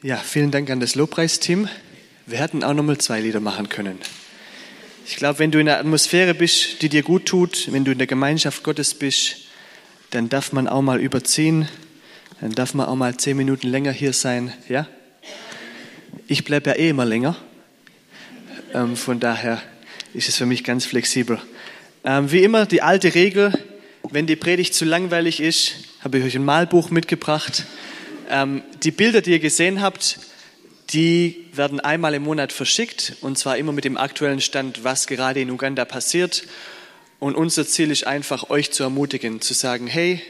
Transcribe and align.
Ja, 0.00 0.16
vielen 0.16 0.52
Dank 0.52 0.70
an 0.70 0.78
das 0.78 0.94
Lobpreisteam. 0.94 1.68
Wir 2.26 2.38
hätten 2.38 2.62
auch 2.62 2.72
nochmal 2.72 2.98
zwei 2.98 3.20
Lieder 3.20 3.40
machen 3.40 3.68
können. 3.68 3.98
Ich 5.04 5.16
glaube, 5.16 5.40
wenn 5.40 5.50
du 5.50 5.58
in 5.58 5.68
einer 5.68 5.80
Atmosphäre 5.80 6.34
bist, 6.34 6.82
die 6.82 6.88
dir 6.88 7.02
gut 7.02 7.26
tut, 7.26 7.72
wenn 7.72 7.84
du 7.84 7.90
in 7.90 7.98
der 7.98 8.06
Gemeinschaft 8.06 8.62
Gottes 8.62 8.94
bist, 8.94 9.48
dann 10.10 10.28
darf 10.28 10.52
man 10.52 10.68
auch 10.68 10.82
mal 10.82 11.00
überziehen, 11.00 11.66
dann 12.40 12.52
darf 12.52 12.74
man 12.74 12.86
auch 12.86 12.94
mal 12.94 13.16
zehn 13.16 13.36
Minuten 13.36 13.66
länger 13.66 13.90
hier 13.90 14.12
sein, 14.12 14.52
ja? 14.68 14.86
Ich 16.28 16.44
bleibe 16.44 16.70
ja 16.70 16.76
eh 16.76 16.90
immer 16.90 17.04
länger, 17.04 17.36
ähm, 18.74 18.94
von 18.94 19.18
daher 19.18 19.60
ist 20.14 20.28
es 20.28 20.36
für 20.36 20.46
mich 20.46 20.62
ganz 20.62 20.84
flexibel. 20.84 21.40
Ähm, 22.04 22.30
wie 22.30 22.44
immer 22.44 22.66
die 22.66 22.82
alte 22.82 23.16
Regel, 23.16 23.52
wenn 24.08 24.28
die 24.28 24.36
Predigt 24.36 24.74
zu 24.74 24.84
langweilig 24.84 25.40
ist, 25.40 25.72
habe 26.04 26.18
ich 26.18 26.24
euch 26.24 26.36
ein 26.36 26.44
Malbuch 26.44 26.90
mitgebracht. 26.90 27.64
Ähm, 28.28 28.62
die 28.82 28.90
Bilder, 28.90 29.22
die 29.22 29.32
ihr 29.32 29.38
gesehen 29.38 29.80
habt, 29.80 30.18
die 30.90 31.46
werden 31.52 31.80
einmal 31.80 32.14
im 32.14 32.24
Monat 32.24 32.52
verschickt 32.52 33.14
und 33.20 33.38
zwar 33.38 33.56
immer 33.56 33.72
mit 33.72 33.84
dem 33.84 33.96
aktuellen 33.96 34.40
Stand, 34.40 34.84
was 34.84 35.06
gerade 35.06 35.40
in 35.40 35.50
Uganda 35.50 35.84
passiert. 35.84 36.44
Und 37.18 37.34
unser 37.34 37.66
Ziel 37.66 37.90
ist 37.90 38.06
einfach, 38.06 38.50
euch 38.50 38.70
zu 38.70 38.84
ermutigen, 38.84 39.40
zu 39.40 39.54
sagen, 39.54 39.86
hey, 39.86 40.22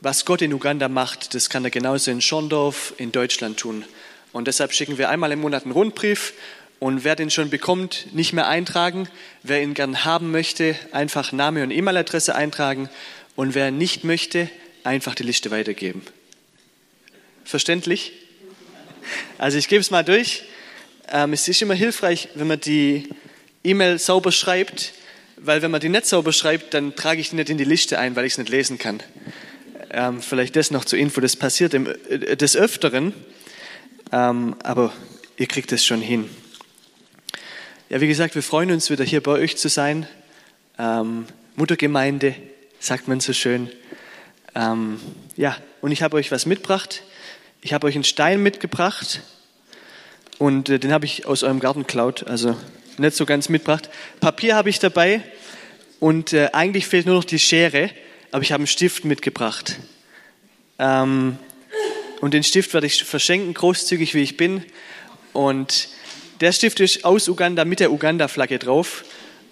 was 0.00 0.24
Gott 0.24 0.42
in 0.42 0.52
Uganda 0.52 0.88
macht, 0.88 1.34
das 1.34 1.48
kann 1.48 1.64
er 1.64 1.70
genauso 1.70 2.10
in 2.10 2.20
Schorndorf, 2.20 2.94
in 2.98 3.12
Deutschland 3.12 3.58
tun. 3.58 3.84
Und 4.32 4.48
deshalb 4.48 4.72
schicken 4.72 4.98
wir 4.98 5.08
einmal 5.08 5.32
im 5.32 5.40
Monat 5.40 5.64
einen 5.64 5.72
Rundbrief 5.72 6.32
und 6.80 7.04
wer 7.04 7.16
den 7.16 7.30
schon 7.30 7.50
bekommt, 7.50 8.08
nicht 8.12 8.32
mehr 8.32 8.48
eintragen. 8.48 9.08
Wer 9.42 9.62
ihn 9.62 9.74
gern 9.74 10.04
haben 10.04 10.30
möchte, 10.30 10.74
einfach 10.92 11.32
Name 11.32 11.62
und 11.62 11.70
E-Mail-Adresse 11.70 12.34
eintragen 12.34 12.88
und 13.36 13.54
wer 13.54 13.70
nicht 13.70 14.04
möchte, 14.04 14.50
einfach 14.84 15.14
die 15.14 15.22
Liste 15.22 15.50
weitergeben. 15.50 16.02
Verständlich? 17.44 18.12
Also 19.38 19.58
ich 19.58 19.68
gebe 19.68 19.80
es 19.80 19.90
mal 19.90 20.04
durch. 20.04 20.44
Ähm, 21.10 21.32
es 21.32 21.48
ist 21.48 21.60
immer 21.62 21.74
hilfreich, 21.74 22.28
wenn 22.34 22.46
man 22.46 22.60
die 22.60 23.08
E-Mail 23.64 23.98
sauber 23.98 24.32
schreibt, 24.32 24.92
weil 25.36 25.62
wenn 25.62 25.70
man 25.70 25.80
die 25.80 25.88
nicht 25.88 26.06
sauber 26.06 26.32
schreibt, 26.32 26.74
dann 26.74 26.94
trage 26.94 27.20
ich 27.20 27.30
die 27.30 27.36
nicht 27.36 27.50
in 27.50 27.58
die 27.58 27.64
Liste 27.64 27.98
ein, 27.98 28.16
weil 28.16 28.24
ich 28.24 28.32
es 28.32 28.38
nicht 28.38 28.50
lesen 28.50 28.78
kann. 28.78 29.02
Ähm, 29.90 30.22
vielleicht 30.22 30.56
das 30.56 30.70
noch 30.70 30.84
zur 30.84 30.98
Info, 30.98 31.20
das 31.20 31.36
passiert 31.36 31.74
im, 31.74 31.86
äh, 32.08 32.36
des 32.36 32.56
Öfteren, 32.56 33.12
ähm, 34.10 34.56
aber 34.62 34.92
ihr 35.36 35.46
kriegt 35.46 35.72
es 35.72 35.84
schon 35.84 36.00
hin. 36.00 36.30
Ja, 37.90 38.00
wie 38.00 38.08
gesagt, 38.08 38.34
wir 38.34 38.42
freuen 38.42 38.70
uns 38.70 38.88
wieder 38.88 39.04
hier 39.04 39.22
bei 39.22 39.32
euch 39.32 39.58
zu 39.58 39.68
sein. 39.68 40.06
Ähm, 40.78 41.26
Muttergemeinde, 41.56 42.34
sagt 42.80 43.06
man 43.06 43.20
so 43.20 43.34
schön. 43.34 43.70
Ähm, 44.54 44.98
ja, 45.36 45.56
und 45.82 45.92
ich 45.92 46.02
habe 46.02 46.16
euch 46.16 46.30
was 46.30 46.46
mitgebracht. 46.46 47.02
Ich 47.64 47.72
habe 47.72 47.86
euch 47.86 47.94
einen 47.94 48.02
Stein 48.02 48.42
mitgebracht 48.42 49.20
und 50.38 50.68
äh, 50.68 50.80
den 50.80 50.90
habe 50.92 51.04
ich 51.06 51.26
aus 51.26 51.44
eurem 51.44 51.60
Garten 51.60 51.82
geklaut, 51.82 52.26
also 52.26 52.56
nicht 52.98 53.16
so 53.16 53.24
ganz 53.24 53.48
mitgebracht. 53.48 53.88
Papier 54.18 54.56
habe 54.56 54.68
ich 54.68 54.80
dabei 54.80 55.22
und 56.00 56.32
äh, 56.32 56.50
eigentlich 56.54 56.88
fehlt 56.88 57.06
nur 57.06 57.14
noch 57.14 57.24
die 57.24 57.38
Schere, 57.38 57.90
aber 58.32 58.42
ich 58.42 58.50
habe 58.50 58.62
einen 58.62 58.66
Stift 58.66 59.04
mitgebracht. 59.04 59.78
Ähm, 60.80 61.38
und 62.20 62.34
den 62.34 62.42
Stift 62.42 62.74
werde 62.74 62.88
ich 62.88 63.04
verschenken, 63.04 63.54
großzügig 63.54 64.12
wie 64.14 64.22
ich 64.22 64.36
bin. 64.36 64.64
Und 65.32 65.88
der 66.40 66.50
Stift 66.50 66.80
ist 66.80 67.04
aus 67.04 67.28
Uganda 67.28 67.64
mit 67.64 67.78
der 67.78 67.92
Uganda-Flagge 67.92 68.58
drauf. 68.58 69.04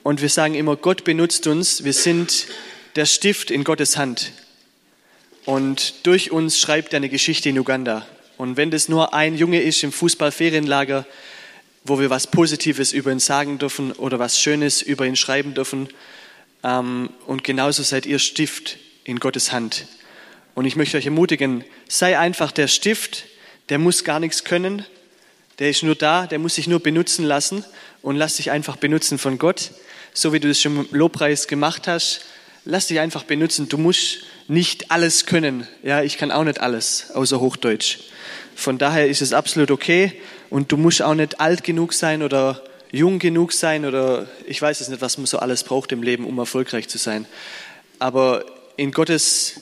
Und 0.02 0.20
wir 0.20 0.30
sagen 0.30 0.54
immer, 0.54 0.74
Gott 0.74 1.04
benutzt 1.04 1.46
uns. 1.46 1.84
Wir 1.84 1.92
sind 1.92 2.48
der 2.96 3.06
Stift 3.06 3.52
in 3.52 3.62
Gottes 3.62 3.96
Hand. 3.96 4.32
Und 5.50 6.06
durch 6.06 6.30
uns 6.30 6.60
schreibt 6.60 6.92
er 6.92 6.98
eine 6.98 7.08
Geschichte 7.08 7.48
in 7.48 7.58
Uganda. 7.58 8.06
Und 8.38 8.56
wenn 8.56 8.70
das 8.70 8.88
nur 8.88 9.14
ein 9.14 9.36
Junge 9.36 9.60
ist 9.60 9.82
im 9.82 9.90
Fußballferienlager, 9.90 11.04
wo 11.82 11.98
wir 11.98 12.08
was 12.08 12.28
Positives 12.28 12.92
über 12.92 13.10
ihn 13.10 13.18
sagen 13.18 13.58
dürfen 13.58 13.90
oder 13.90 14.20
was 14.20 14.38
Schönes 14.38 14.80
über 14.80 15.06
ihn 15.06 15.16
schreiben 15.16 15.52
dürfen, 15.52 15.88
ähm, 16.62 17.10
und 17.26 17.42
genauso 17.42 17.82
seid 17.82 18.06
ihr 18.06 18.20
Stift 18.20 18.78
in 19.02 19.18
Gottes 19.18 19.50
Hand. 19.50 19.86
Und 20.54 20.66
ich 20.66 20.76
möchte 20.76 20.96
euch 20.96 21.06
ermutigen, 21.06 21.64
sei 21.88 22.16
einfach 22.16 22.52
der 22.52 22.68
Stift, 22.68 23.24
der 23.70 23.80
muss 23.80 24.04
gar 24.04 24.20
nichts 24.20 24.44
können, 24.44 24.86
der 25.58 25.70
ist 25.70 25.82
nur 25.82 25.96
da, 25.96 26.28
der 26.28 26.38
muss 26.38 26.54
sich 26.54 26.68
nur 26.68 26.78
benutzen 26.78 27.24
lassen 27.24 27.64
und 28.02 28.14
lass 28.14 28.36
dich 28.36 28.52
einfach 28.52 28.76
benutzen 28.76 29.18
von 29.18 29.36
Gott, 29.36 29.72
so 30.14 30.32
wie 30.32 30.38
du 30.38 30.46
das 30.46 30.60
schon 30.60 30.76
im 30.76 30.88
Lobpreis 30.92 31.48
gemacht 31.48 31.88
hast. 31.88 32.20
Lass 32.64 32.86
dich 32.86 33.00
einfach 33.00 33.24
benutzen. 33.24 33.68
Du 33.68 33.78
musst 33.78 34.18
nicht 34.50 34.90
alles 34.90 35.26
können. 35.26 35.68
Ja, 35.84 36.02
ich 36.02 36.18
kann 36.18 36.32
auch 36.32 36.42
nicht 36.42 36.60
alles, 36.60 37.12
außer 37.12 37.38
Hochdeutsch. 37.38 37.98
Von 38.56 38.78
daher 38.78 39.08
ist 39.08 39.22
es 39.22 39.32
absolut 39.32 39.70
okay 39.70 40.12
und 40.50 40.72
du 40.72 40.76
musst 40.76 41.02
auch 41.02 41.14
nicht 41.14 41.40
alt 41.40 41.62
genug 41.62 41.92
sein 41.92 42.20
oder 42.20 42.64
jung 42.90 43.20
genug 43.20 43.52
sein 43.52 43.84
oder 43.84 44.26
ich 44.46 44.60
weiß 44.60 44.80
es 44.80 44.88
nicht, 44.88 45.00
was 45.00 45.18
man 45.18 45.26
so 45.26 45.38
alles 45.38 45.62
braucht 45.62 45.92
im 45.92 46.02
Leben, 46.02 46.26
um 46.26 46.36
erfolgreich 46.36 46.88
zu 46.88 46.98
sein. 46.98 47.26
Aber 48.00 48.44
in 48.76 48.90
Gottes 48.90 49.60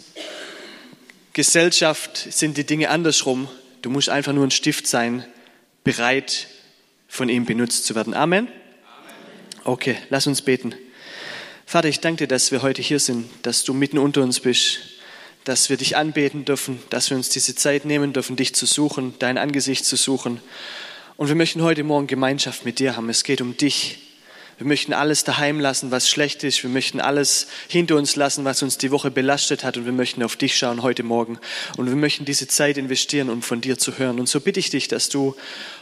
Gesellschaft 1.34 2.16
sind 2.16 2.56
die 2.56 2.64
Dinge 2.64 2.88
andersrum. 2.88 3.46
Du 3.82 3.90
musst 3.90 4.08
einfach 4.08 4.32
nur 4.32 4.46
ein 4.46 4.50
Stift 4.50 4.86
sein, 4.86 5.22
bereit 5.84 6.46
von 7.08 7.28
ihm 7.28 7.44
benutzt 7.44 7.84
zu 7.84 7.94
werden. 7.94 8.14
Amen. 8.14 8.48
Okay, 9.64 9.98
lass 10.08 10.26
uns 10.26 10.40
beten. 10.40 10.74
Vater, 11.68 11.90
ich 11.90 12.00
danke 12.00 12.24
dir, 12.24 12.28
dass 12.28 12.50
wir 12.50 12.62
heute 12.62 12.80
hier 12.80 12.98
sind, 12.98 13.28
dass 13.42 13.62
du 13.62 13.74
mitten 13.74 13.98
unter 13.98 14.22
uns 14.22 14.40
bist, 14.40 14.78
dass 15.44 15.68
wir 15.68 15.76
dich 15.76 15.98
anbeten 15.98 16.46
dürfen, 16.46 16.78
dass 16.88 17.10
wir 17.10 17.16
uns 17.18 17.28
diese 17.28 17.54
Zeit 17.54 17.84
nehmen 17.84 18.14
dürfen, 18.14 18.36
dich 18.36 18.54
zu 18.54 18.64
suchen, 18.64 19.12
dein 19.18 19.36
Angesicht 19.36 19.84
zu 19.84 19.96
suchen. 19.96 20.40
Und 21.18 21.28
wir 21.28 21.34
möchten 21.34 21.60
heute 21.60 21.84
Morgen 21.84 22.06
Gemeinschaft 22.06 22.64
mit 22.64 22.78
dir 22.78 22.96
haben. 22.96 23.10
Es 23.10 23.22
geht 23.22 23.42
um 23.42 23.54
dich. 23.54 23.98
Wir 24.56 24.66
möchten 24.66 24.94
alles 24.94 25.24
daheim 25.24 25.60
lassen, 25.60 25.90
was 25.90 26.08
schlecht 26.08 26.42
ist. 26.42 26.62
Wir 26.62 26.70
möchten 26.70 27.00
alles 27.02 27.48
hinter 27.68 27.96
uns 27.96 28.16
lassen, 28.16 28.46
was 28.46 28.62
uns 28.62 28.78
die 28.78 28.90
Woche 28.90 29.10
belastet 29.10 29.62
hat. 29.62 29.76
Und 29.76 29.84
wir 29.84 29.92
möchten 29.92 30.22
auf 30.22 30.36
dich 30.36 30.56
schauen 30.56 30.82
heute 30.82 31.02
Morgen. 31.02 31.38
Und 31.76 31.88
wir 31.88 31.96
möchten 31.96 32.24
diese 32.24 32.48
Zeit 32.48 32.78
investieren, 32.78 33.28
um 33.28 33.42
von 33.42 33.60
dir 33.60 33.76
zu 33.76 33.98
hören. 33.98 34.18
Und 34.18 34.30
so 34.30 34.40
bitte 34.40 34.58
ich 34.58 34.70
dich, 34.70 34.88
dass 34.88 35.10
du 35.10 35.36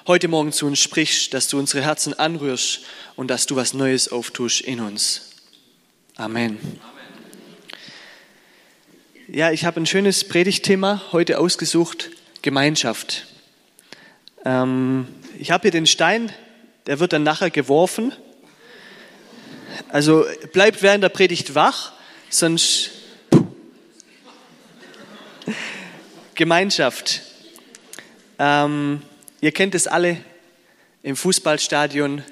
heute 0.09 0.27
Morgen 0.27 0.51
zu 0.51 0.67
uns 0.67 0.81
sprichst, 0.81 1.33
dass 1.33 1.47
du 1.47 1.61
unsere 1.61 1.85
Herzen 1.85 2.13
anrührst 2.13 2.81
und 3.15 3.29
dass 3.29 3.47
du 3.47 3.55
was 3.55 3.73
Neues 3.73 4.11
auftust 4.11 4.63
in 4.63 4.81
uns. 4.81 5.36
Amen. 6.19 6.59
Ja, 9.29 9.51
ich 9.51 9.67
habe 9.67 9.79
ein 9.79 9.85
schönes 9.85 10.27
Predigtthema 10.27 11.03
heute 11.13 11.39
ausgesucht, 11.39 12.09
Gemeinschaft. 12.41 13.27
Ähm, 14.43 15.09
ich 15.39 15.51
habe 15.51 15.65
hier 15.65 15.73
den 15.73 15.87
Stein, 15.87 16.33
der 16.87 17.01
wird 17.01 17.13
dann 17.13 17.23
nachher 17.23 17.51
geworfen. 17.51 18.15
Also 19.91 20.25
bleibt 20.55 20.83
während 20.83 21.05
der 21.05 21.11
Predigt 21.11 21.55
wach, 21.55 21.93
sonst 22.31 22.93
Gemeinschaft. 26.35 27.21
Ähm, 28.39 29.03
ihr 29.43 29.53
kennt 29.53 29.75
es 29.75 29.87
alle 29.87 30.17
im 31.03 31.15
Fußballstadion, 31.15 32.23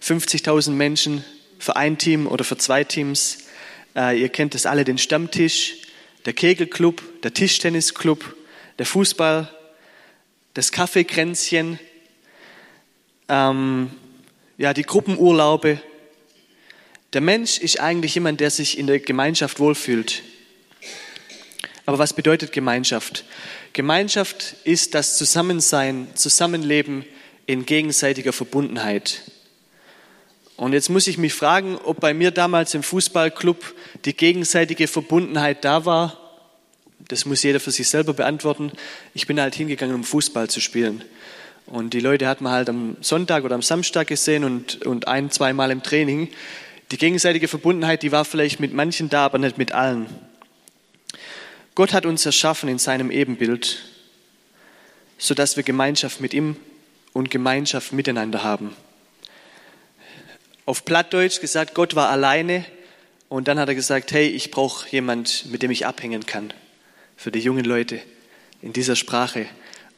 50.000 0.00 0.70
Menschen, 0.70 1.24
für 1.62 1.76
ein 1.76 1.96
Team 1.96 2.26
oder 2.26 2.42
für 2.42 2.58
zwei 2.58 2.82
Teams. 2.82 3.38
Äh, 3.94 4.20
ihr 4.20 4.28
kennt 4.30 4.56
es 4.56 4.66
alle, 4.66 4.82
den 4.82 4.98
Stammtisch, 4.98 5.74
der 6.24 6.32
Kegelclub, 6.32 7.22
der 7.22 7.32
Tischtennisclub, 7.32 8.36
der 8.80 8.86
Fußball, 8.86 9.48
das 10.54 10.72
Kaffeekränzchen, 10.72 11.78
ähm, 13.28 13.92
ja, 14.58 14.74
die 14.74 14.82
Gruppenurlaube. 14.82 15.80
Der 17.12 17.20
Mensch 17.20 17.58
ist 17.58 17.78
eigentlich 17.78 18.16
jemand, 18.16 18.40
der 18.40 18.50
sich 18.50 18.76
in 18.76 18.88
der 18.88 18.98
Gemeinschaft 18.98 19.60
wohlfühlt. 19.60 20.24
Aber 21.86 22.00
was 22.00 22.12
bedeutet 22.12 22.50
Gemeinschaft? 22.50 23.24
Gemeinschaft 23.72 24.56
ist 24.64 24.94
das 24.94 25.16
Zusammensein, 25.16 26.08
Zusammenleben 26.16 27.04
in 27.46 27.66
gegenseitiger 27.66 28.32
Verbundenheit. 28.32 29.22
Und 30.62 30.74
jetzt 30.74 30.90
muss 30.90 31.08
ich 31.08 31.18
mich 31.18 31.34
fragen, 31.34 31.74
ob 31.74 31.98
bei 31.98 32.14
mir 32.14 32.30
damals 32.30 32.72
im 32.74 32.84
Fußballclub 32.84 33.74
die 34.04 34.16
gegenseitige 34.16 34.86
Verbundenheit 34.86 35.64
da 35.64 35.86
war. 35.86 36.16
Das 37.08 37.24
muss 37.24 37.42
jeder 37.42 37.58
für 37.58 37.72
sich 37.72 37.88
selber 37.88 38.14
beantworten. 38.14 38.70
Ich 39.12 39.26
bin 39.26 39.40
halt 39.40 39.56
hingegangen, 39.56 39.96
um 39.96 40.04
Fußball 40.04 40.48
zu 40.48 40.60
spielen. 40.60 41.02
Und 41.66 41.94
die 41.94 41.98
Leute 41.98 42.28
hat 42.28 42.42
man 42.42 42.52
halt 42.52 42.68
am 42.68 42.96
Sonntag 43.00 43.42
oder 43.42 43.56
am 43.56 43.62
Samstag 43.62 44.06
gesehen 44.06 44.44
und, 44.44 44.86
und 44.86 45.08
ein, 45.08 45.32
zweimal 45.32 45.72
im 45.72 45.82
Training. 45.82 46.28
Die 46.92 46.96
gegenseitige 46.96 47.48
Verbundenheit, 47.48 48.04
die 48.04 48.12
war 48.12 48.24
vielleicht 48.24 48.60
mit 48.60 48.72
manchen 48.72 49.10
da, 49.10 49.24
aber 49.24 49.38
nicht 49.38 49.58
mit 49.58 49.72
allen. 49.72 50.06
Gott 51.74 51.92
hat 51.92 52.06
uns 52.06 52.24
erschaffen 52.24 52.68
in 52.68 52.78
seinem 52.78 53.10
Ebenbild, 53.10 53.82
sodass 55.18 55.56
wir 55.56 55.64
Gemeinschaft 55.64 56.20
mit 56.20 56.32
ihm 56.32 56.54
und 57.12 57.32
Gemeinschaft 57.32 57.92
miteinander 57.92 58.44
haben 58.44 58.76
auf 60.64 60.84
Plattdeutsch 60.84 61.40
gesagt, 61.40 61.74
Gott 61.74 61.94
war 61.94 62.08
alleine 62.08 62.64
und 63.28 63.48
dann 63.48 63.58
hat 63.58 63.68
er 63.68 63.74
gesagt, 63.74 64.12
hey, 64.12 64.28
ich 64.28 64.50
brauche 64.50 64.88
jemand, 64.90 65.46
mit 65.50 65.62
dem 65.62 65.70
ich 65.70 65.86
abhängen 65.86 66.26
kann. 66.26 66.52
Für 67.16 67.30
die 67.30 67.40
jungen 67.40 67.64
Leute 67.64 68.00
in 68.60 68.72
dieser 68.72 68.96
Sprache. 68.96 69.46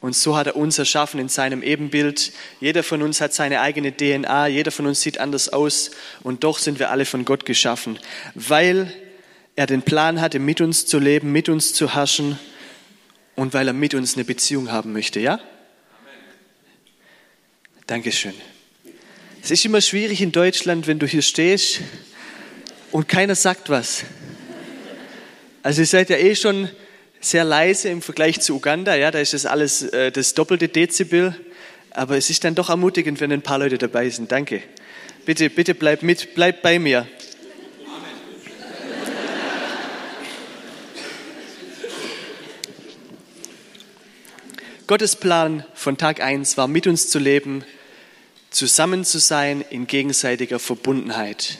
Und 0.01 0.15
so 0.15 0.35
hat 0.37 0.47
er 0.47 0.55
uns 0.55 0.77
erschaffen 0.77 1.19
in 1.19 1.29
seinem 1.29 1.63
Ebenbild. 1.63 2.31
Jeder 2.59 2.83
von 2.83 3.01
uns 3.01 3.21
hat 3.21 3.33
seine 3.33 3.61
eigene 3.61 3.95
DNA, 3.95 4.47
jeder 4.47 4.71
von 4.71 4.85
uns 4.85 5.01
sieht 5.01 5.19
anders 5.19 5.49
aus 5.49 5.91
und 6.21 6.43
doch 6.43 6.59
sind 6.59 6.79
wir 6.79 6.91
alle 6.91 7.05
von 7.05 7.25
Gott 7.25 7.45
geschaffen, 7.45 7.97
weil 8.35 8.93
er 9.55 9.65
den 9.65 9.81
Plan 9.81 10.21
hatte, 10.21 10.39
mit 10.39 10.61
uns 10.61 10.85
zu 10.85 10.99
leben, 10.99 11.31
mit 11.31 11.49
uns 11.49 11.73
zu 11.73 11.95
herrschen 11.95 12.37
und 13.35 13.53
weil 13.53 13.67
er 13.67 13.73
mit 13.73 13.93
uns 13.93 14.15
eine 14.15 14.25
Beziehung 14.25 14.71
haben 14.71 14.93
möchte, 14.93 15.19
ja? 15.19 15.39
Dankeschön. 17.87 18.33
Es 19.45 19.51
ist 19.51 19.63
immer 19.63 19.79
schwierig 19.79 20.21
in 20.21 20.31
Deutschland, 20.31 20.87
wenn 20.87 20.97
du 20.97 21.05
hier 21.05 21.21
stehst 21.21 21.81
und 22.91 23.07
keiner 23.07 23.35
sagt 23.35 23.69
was. 23.69 24.03
Also 25.61 25.81
ihr 25.81 25.85
seid 25.85 26.09
ja 26.09 26.17
eh 26.17 26.35
schon 26.35 26.67
sehr 27.19 27.43
leise 27.43 27.89
im 27.89 28.01
Vergleich 28.01 28.39
zu 28.39 28.55
Uganda, 28.55 28.95
ja, 28.95 29.11
da 29.11 29.19
ist 29.19 29.35
das 29.35 29.45
alles 29.45 29.83
äh, 29.83 30.11
das 30.11 30.33
doppelte 30.33 30.67
Dezibel, 30.67 31.35
aber 31.91 32.17
es 32.17 32.31
ist 32.31 32.43
dann 32.43 32.55
doch 32.55 32.69
ermutigend, 32.69 33.19
wenn 33.19 33.31
ein 33.31 33.43
paar 33.43 33.59
Leute 33.59 33.77
dabei 33.77 34.09
sind. 34.09 34.31
Danke. 34.31 34.63
Bitte, 35.27 35.51
bitte 35.51 35.75
bleib 35.75 36.01
mit, 36.01 36.33
bleib 36.33 36.63
bei 36.63 36.79
mir. 36.79 37.07
Gottes 44.87 45.15
Plan 45.15 45.63
von 45.75 45.99
Tag 45.99 46.19
1 46.19 46.57
war, 46.57 46.67
mit 46.67 46.87
uns 46.87 47.11
zu 47.11 47.19
leben, 47.19 47.63
zusammen 48.55 49.03
zu 49.03 49.19
sein 49.19 49.63
in 49.69 49.85
gegenseitiger 49.85 50.59
Verbundenheit. 50.59 51.59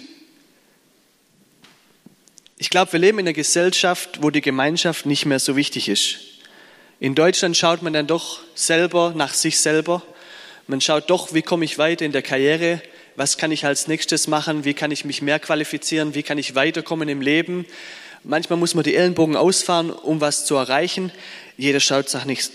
Ich 2.58 2.70
glaube, 2.70 2.94
wir 2.94 3.00
leben 3.00 3.20
in 3.20 3.28
einer 3.28 3.34
Gesellschaft, 3.34 4.22
wo 4.22 4.30
die 4.30 4.42
Gemeinschaft 4.42 5.06
nicht 5.06 5.26
mehr 5.26 5.40
so 5.40 5.58
wichtig 5.58 5.90
ist. 5.90 6.20
In 7.02 7.14
Deutschland 7.14 7.58
schaut 7.58 7.82
man 7.82 7.92
dann 7.92 8.08
doch 8.08 8.40
selber 8.56 9.14
nach 9.14 9.34
sich 9.34 9.60
selber. 9.60 10.02
Man 10.68 10.80
schaut 10.80 11.10
doch, 11.10 11.34
wie 11.34 11.42
komme 11.42 11.66
ich 11.66 11.78
weiter 11.78 12.06
in 12.06 12.14
der 12.14 12.22
Karriere? 12.22 12.82
Was 13.18 13.38
kann 13.38 13.52
ich 13.52 13.66
als 13.66 13.88
nächstes 13.88 14.28
machen? 14.28 14.64
Wie 14.64 14.74
kann 14.74 14.92
ich 14.92 15.04
mich 15.04 15.22
mehr 15.22 15.40
qualifizieren? 15.40 16.16
Wie 16.16 16.24
kann 16.24 16.38
ich 16.38 16.56
weiterkommen 16.56 17.10
im 17.10 17.20
Leben? 17.20 17.66
Manchmal 18.28 18.58
muss 18.58 18.74
man 18.74 18.84
die 18.84 18.96
Ellenbogen 18.96 19.36
ausfahren, 19.36 19.92
um 19.92 20.20
was 20.20 20.46
zu 20.46 20.56
erreichen. 20.56 21.12
Jeder 21.58 21.80
schaut 21.80 22.08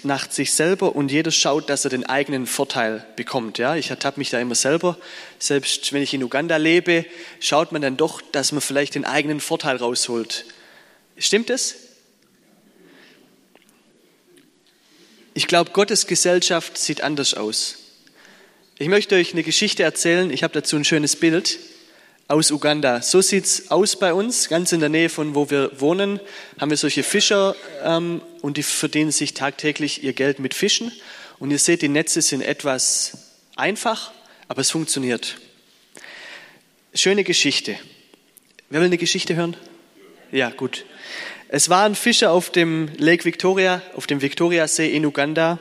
nach 0.03 0.29
sich 0.29 0.53
selber 0.53 0.97
und 0.97 1.13
jeder 1.13 1.31
schaut, 1.31 1.71
dass 1.71 1.85
er 1.85 1.91
den 1.91 2.05
eigenen 2.05 2.49
Vorteil 2.49 3.07
bekommt. 3.15 3.59
Ja, 3.59 3.77
ich 3.77 3.91
ertappe 3.91 4.19
mich 4.19 4.31
da 4.31 4.41
immer 4.41 4.57
selber. 4.57 4.99
Selbst 5.39 5.93
wenn 5.93 6.03
ich 6.03 6.13
in 6.13 6.25
Uganda 6.25 6.57
lebe, 6.57 7.07
schaut 7.39 7.71
man 7.71 7.83
dann 7.83 7.97
doch, 7.97 8.21
dass 8.21 8.51
man 8.51 8.61
vielleicht 8.61 8.97
den 8.97 9.05
eigenen 9.05 9.39
Vorteil 9.39 9.77
rausholt. 9.77 10.45
Stimmt 11.17 11.51
es? 11.51 11.77
Ich 15.35 15.47
glaube, 15.47 15.71
Gottes 15.71 16.09
Gesellschaft 16.09 16.79
sieht 16.79 17.03
anders 17.03 17.35
aus. 17.35 17.77
Ich 18.77 18.89
möchte 18.89 19.15
euch 19.15 19.35
eine 19.35 19.45
Geschichte 19.45 19.85
erzählen. 19.85 20.33
Ich 20.33 20.43
habe 20.43 20.53
dazu 20.53 20.75
ein 20.75 20.85
schönes 20.85 21.15
Bild 21.15 21.61
aus 22.31 22.53
Uganda. 22.53 23.03
So 23.03 23.21
sieht's 23.21 23.73
aus 23.73 23.97
bei 23.97 24.15
uns, 24.15 24.49
ganz 24.49 24.71
in 24.71 24.79
der 24.79 24.89
Nähe 24.89 25.09
von 25.09 25.35
wo 25.35 25.51
wir 25.51 25.81
wohnen, 25.81 26.21
haben 26.61 26.71
wir 26.71 26.77
solche 26.77 27.03
Fischer 27.03 27.57
ähm, 27.83 28.23
und 28.41 28.57
die 28.57 28.63
verdienen 28.63 29.11
sich 29.11 29.35
tagtäglich 29.35 30.05
ihr 30.05 30.13
Geld 30.13 30.39
mit 30.39 30.55
Fischen. 30.55 30.93
Und 31.41 31.51
ihr 31.51 31.59
seht, 31.59 31.83
die 31.83 31.89
Netze 31.89 32.23
sind 32.23 32.43
etwas 32.43 33.35
einfach, 33.57 34.13
aber 34.47 34.61
es 34.61 34.71
funktioniert. 34.71 35.39
Schöne 36.95 37.25
Geschichte. 37.25 37.77
Wer 38.69 38.81
will 38.81 38.87
eine 38.87 38.99
Geschichte 38.99 39.35
hören? 39.35 39.57
Ja, 40.31 40.51
gut. 40.51 40.85
Es 41.49 41.69
war 41.69 41.85
ein 41.85 41.97
Fischer 41.97 42.31
auf 42.31 42.51
dem 42.51 42.91
Lake 42.97 43.25
Victoria, 43.25 43.83
auf 43.97 44.07
dem 44.07 44.23
Victoriasee 44.23 44.89
in 44.89 45.05
Uganda. 45.05 45.59